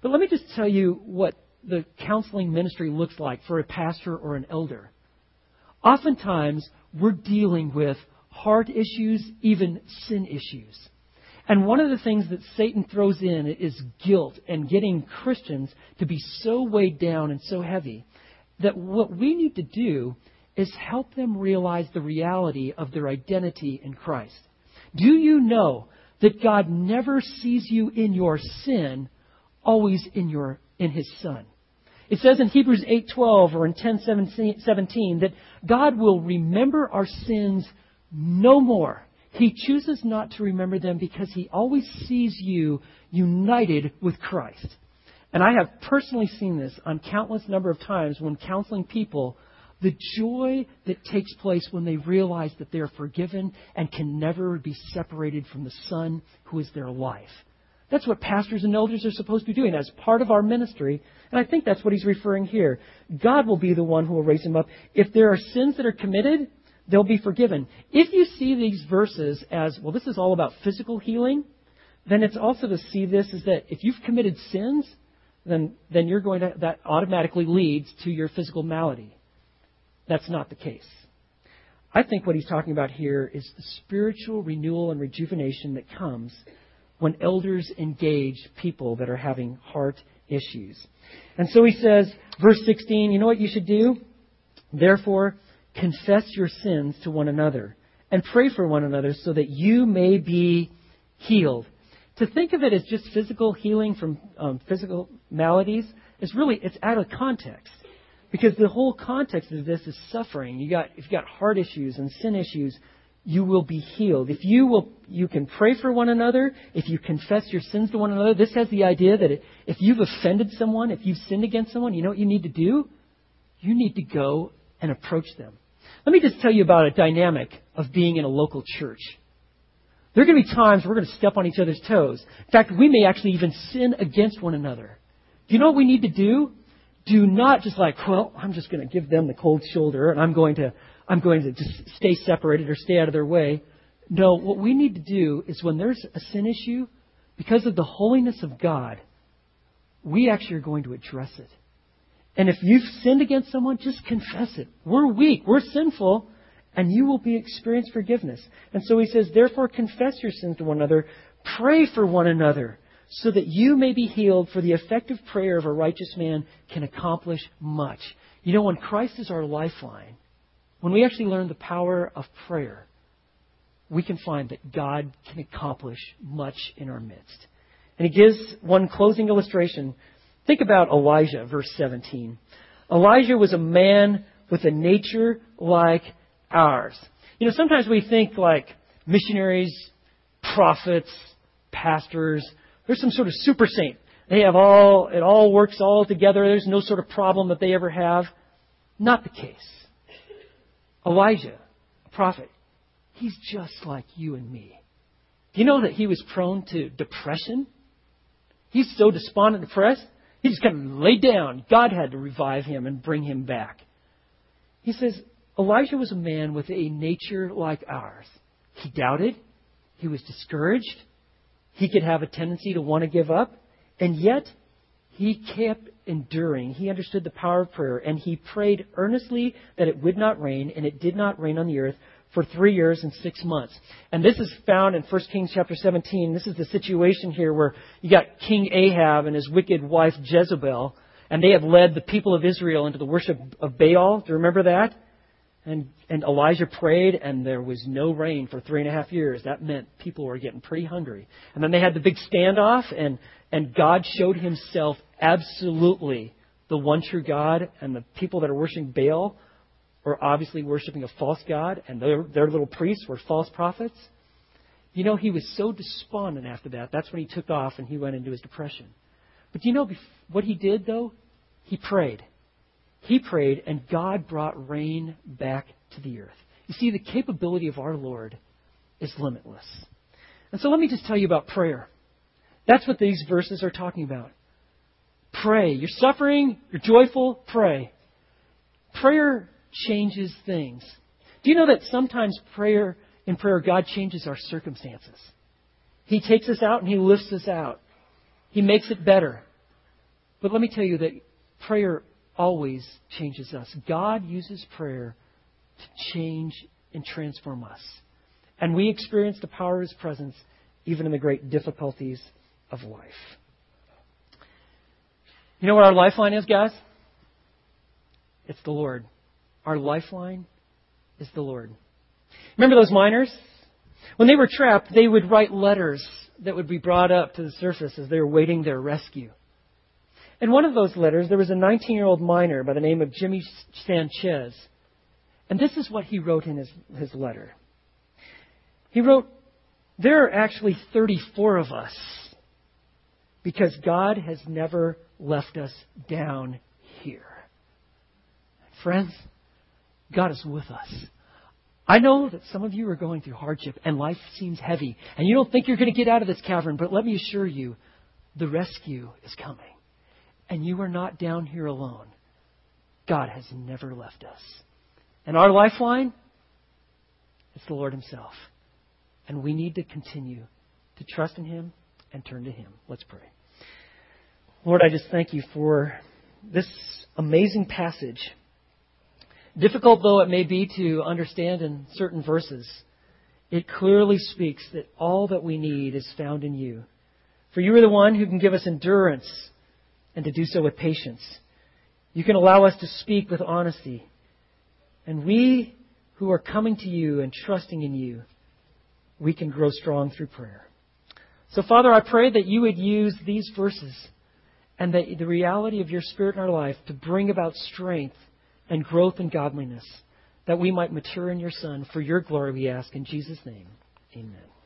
[0.00, 4.16] But let me just tell you what the counseling ministry looks like for a pastor
[4.16, 4.90] or an elder.
[5.84, 6.66] Oftentimes,
[6.98, 7.98] we're dealing with
[8.30, 10.88] heart issues, even sin issues.
[11.48, 16.06] And one of the things that Satan throws in is guilt and getting Christians to
[16.06, 18.04] be so weighed down and so heavy
[18.60, 20.14] that what we need to do
[20.56, 24.38] is help them realize the reality of their identity in Christ.
[24.94, 25.88] Do you know
[26.20, 29.08] that God never sees you in your sin,
[29.62, 31.46] always in your in his son?
[32.10, 35.32] It says in Hebrews 8:12 or in 10:17 that
[35.64, 37.66] God will remember our sins
[38.12, 39.07] no more.
[39.38, 44.66] He chooses not to remember them because he always sees you united with Christ.
[45.32, 49.36] And I have personally seen this on countless number of times when counseling people,
[49.80, 54.58] the joy that takes place when they realize that they are forgiven and can never
[54.58, 57.28] be separated from the Son who is their life.
[57.90, 61.00] That's what pastors and elders are supposed to be doing as part of our ministry.
[61.30, 62.80] And I think that's what he's referring here.
[63.22, 64.66] God will be the one who will raise him up.
[64.94, 66.48] If there are sins that are committed,
[66.88, 67.66] they'll be forgiven.
[67.92, 71.44] If you see these verses as, well, this is all about physical healing,
[72.08, 74.86] then it's also to see this as that if you've committed sins,
[75.44, 79.14] then, then you're going to, that automatically leads to your physical malady.
[80.08, 80.86] That's not the case.
[81.92, 86.34] I think what he's talking about here is the spiritual renewal and rejuvenation that comes
[86.98, 89.96] when elders engage people that are having heart
[90.28, 90.78] issues.
[91.36, 92.12] And so he says,
[92.42, 93.96] verse 16, you know what you should do?
[94.72, 95.36] Therefore,
[95.78, 97.76] confess your sins to one another
[98.10, 100.70] and pray for one another so that you may be
[101.18, 101.66] healed.
[102.16, 105.84] To think of it as just physical healing from um, physical maladies
[106.20, 107.72] is really it's out of context
[108.32, 110.58] because the whole context of this is suffering.
[110.58, 112.76] You got if you got heart issues and sin issues,
[113.24, 114.30] you will be healed.
[114.30, 116.54] If you will, you can pray for one another.
[116.74, 119.30] If you confess your sins to one another, this has the idea that
[119.66, 122.48] if you've offended someone, if you've sinned against someone, you know what you need to
[122.48, 122.88] do?
[123.60, 125.58] You need to go and approach them.
[126.06, 129.00] Let me just tell you about a dynamic of being in a local church.
[130.14, 132.24] There are going to be times we're going to step on each other's toes.
[132.46, 134.98] In fact, we may actually even sin against one another.
[135.46, 136.52] Do you know what we need to do?
[137.06, 140.20] Do not just like, well, I'm just going to give them the cold shoulder and
[140.20, 140.72] I'm going to,
[141.06, 143.62] I'm going to just stay separated or stay out of their way.
[144.10, 146.86] No, what we need to do is when there's a sin issue,
[147.36, 149.00] because of the holiness of God,
[150.02, 151.48] we actually are going to address it.
[152.38, 154.68] And if you've sinned against someone, just confess it.
[154.84, 156.30] We're weak, we're sinful,
[156.76, 158.40] and you will be experience forgiveness.
[158.72, 161.06] And so he says, therefore confess your sins to one another,
[161.58, 162.78] pray for one another,
[163.10, 166.84] so that you may be healed, for the effective prayer of a righteous man can
[166.84, 168.00] accomplish much.
[168.44, 170.16] You know, when Christ is our lifeline,
[170.80, 172.86] when we actually learn the power of prayer,
[173.90, 177.46] we can find that God can accomplish much in our midst.
[177.98, 179.94] And he gives one closing illustration
[180.48, 182.38] Think about Elijah, verse 17.
[182.90, 186.02] Elijah was a man with a nature like
[186.50, 186.98] ours.
[187.38, 188.66] You know, sometimes we think like
[189.06, 189.90] missionaries,
[190.54, 191.10] prophets,
[191.70, 192.50] pastors,
[192.86, 193.98] there's some sort of super saint.
[194.30, 196.46] They have all, it all works all together.
[196.46, 198.24] There's no sort of problem that they ever have.
[198.98, 199.54] Not the case.
[201.04, 201.58] Elijah,
[202.06, 202.50] a prophet,
[203.12, 204.80] he's just like you and me.
[205.52, 207.66] Do you know that he was prone to depression?
[208.70, 210.06] He's so despondent, depressed.
[210.40, 211.64] He just kind of laid down.
[211.68, 213.78] God had to revive him and bring him back.
[214.82, 215.20] He says,
[215.58, 218.26] Elijah was a man with a nature like ours.
[218.74, 219.34] He doubted.
[219.96, 220.96] He was discouraged.
[221.72, 223.52] He could have a tendency to want to give up.
[223.98, 224.46] And yet,
[225.10, 226.74] he kept enduring.
[226.74, 227.98] He understood the power of prayer.
[227.98, 230.72] And he prayed earnestly that it would not rain.
[230.74, 231.96] And it did not rain on the earth
[232.34, 233.74] for three years and six months.
[234.12, 236.34] And this is found in 1 Kings chapter 17.
[236.34, 240.94] This is the situation here where you got King Ahab and his wicked wife Jezebel,
[241.30, 244.20] and they have led the people of Israel into the worship of Baal.
[244.20, 244.94] Do you remember that?
[245.64, 249.42] And, and Elijah prayed, and there was no rain for three and a half years.
[249.44, 251.28] That meant people were getting pretty hungry.
[251.54, 253.18] And then they had the big standoff, and,
[253.52, 256.34] and God showed himself absolutely
[256.70, 259.36] the one true God, and the people that are worshiping Baal
[260.08, 263.96] were obviously worshiping a false God, and their, their little priests were false prophets.
[264.94, 266.90] You know, he was so despondent after that.
[266.92, 268.86] That's when he took off and he went into his depression.
[269.52, 269.88] But do you know
[270.30, 271.12] what he did, though?
[271.64, 272.24] He prayed.
[273.02, 276.30] He prayed, and God brought rain back to the earth.
[276.66, 278.36] You see, the capability of our Lord
[279.00, 279.64] is limitless.
[280.50, 281.88] And so let me just tell you about prayer.
[282.66, 284.30] That's what these verses are talking about.
[285.42, 285.72] Pray.
[285.72, 287.92] You're suffering, you're joyful, pray.
[289.00, 289.48] Prayer
[289.86, 290.82] changes things.
[291.42, 295.14] Do you know that sometimes prayer in prayer God changes our circumstances?
[296.04, 297.80] He takes us out and he lifts us out.
[298.50, 299.42] He makes it better.
[300.40, 301.12] But let me tell you that
[301.66, 302.02] prayer
[302.36, 302.86] always
[303.18, 303.68] changes us.
[303.86, 305.14] God uses prayer
[305.78, 306.54] to change
[306.94, 307.80] and transform us.
[308.60, 310.34] And we experience the power of His presence
[310.84, 312.20] even in the great difficulties
[312.70, 313.10] of life.
[315.60, 316.70] You know what our lifeline is, guys?
[318.46, 319.04] It's the Lord.
[319.64, 320.46] Our lifeline
[321.18, 321.74] is the Lord.
[322.56, 323.32] Remember those miners?
[324.16, 326.06] When they were trapped, they would write letters
[326.44, 329.30] that would be brought up to the surface as they were waiting their rescue.
[330.40, 333.02] In one of those letters, there was a 19 year old miner by the name
[333.02, 333.42] of Jimmy
[333.86, 334.54] Sanchez.
[335.50, 337.54] And this is what he wrote in his, his letter.
[338.90, 339.26] He wrote,
[339.98, 341.96] There are actually 34 of us
[343.42, 345.72] because God has never left us
[346.08, 346.60] down
[347.00, 347.22] here.
[348.82, 349.10] Friends,
[350.14, 350.88] God is with us.
[351.86, 355.26] I know that some of you are going through hardship and life seems heavy and
[355.26, 357.46] you don't think you're going to get out of this cavern, but let me assure
[357.46, 357.76] you,
[358.36, 359.64] the rescue is coming.
[360.50, 362.06] And you are not down here alone.
[363.06, 364.40] God has never left us.
[365.26, 366.12] And our lifeline
[367.56, 368.32] is the Lord Himself.
[369.26, 370.44] And we need to continue
[370.96, 371.72] to trust in Him
[372.12, 372.72] and turn to Him.
[372.86, 373.20] Let's pray.
[374.64, 375.98] Lord, I just thank you for
[376.42, 376.66] this
[377.16, 378.20] amazing passage.
[379.58, 382.68] Difficult though it may be to understand in certain verses,
[383.50, 386.84] it clearly speaks that all that we need is found in you.
[387.54, 389.28] For you are the one who can give us endurance
[390.14, 391.20] and to do so with patience.
[392.12, 394.04] You can allow us to speak with honesty.
[395.06, 395.74] And we
[396.16, 398.22] who are coming to you and trusting in you,
[399.18, 400.66] we can grow strong through prayer.
[401.52, 403.94] So, Father, I pray that you would use these verses
[404.78, 408.14] and the, reality of your Spirit in our life to bring about strength
[408.68, 409.84] and growth in godliness,
[410.46, 411.86] that we might mature in your Son.
[411.92, 413.68] For your glory, we ask in Jesus' name.
[414.16, 414.57] Amen.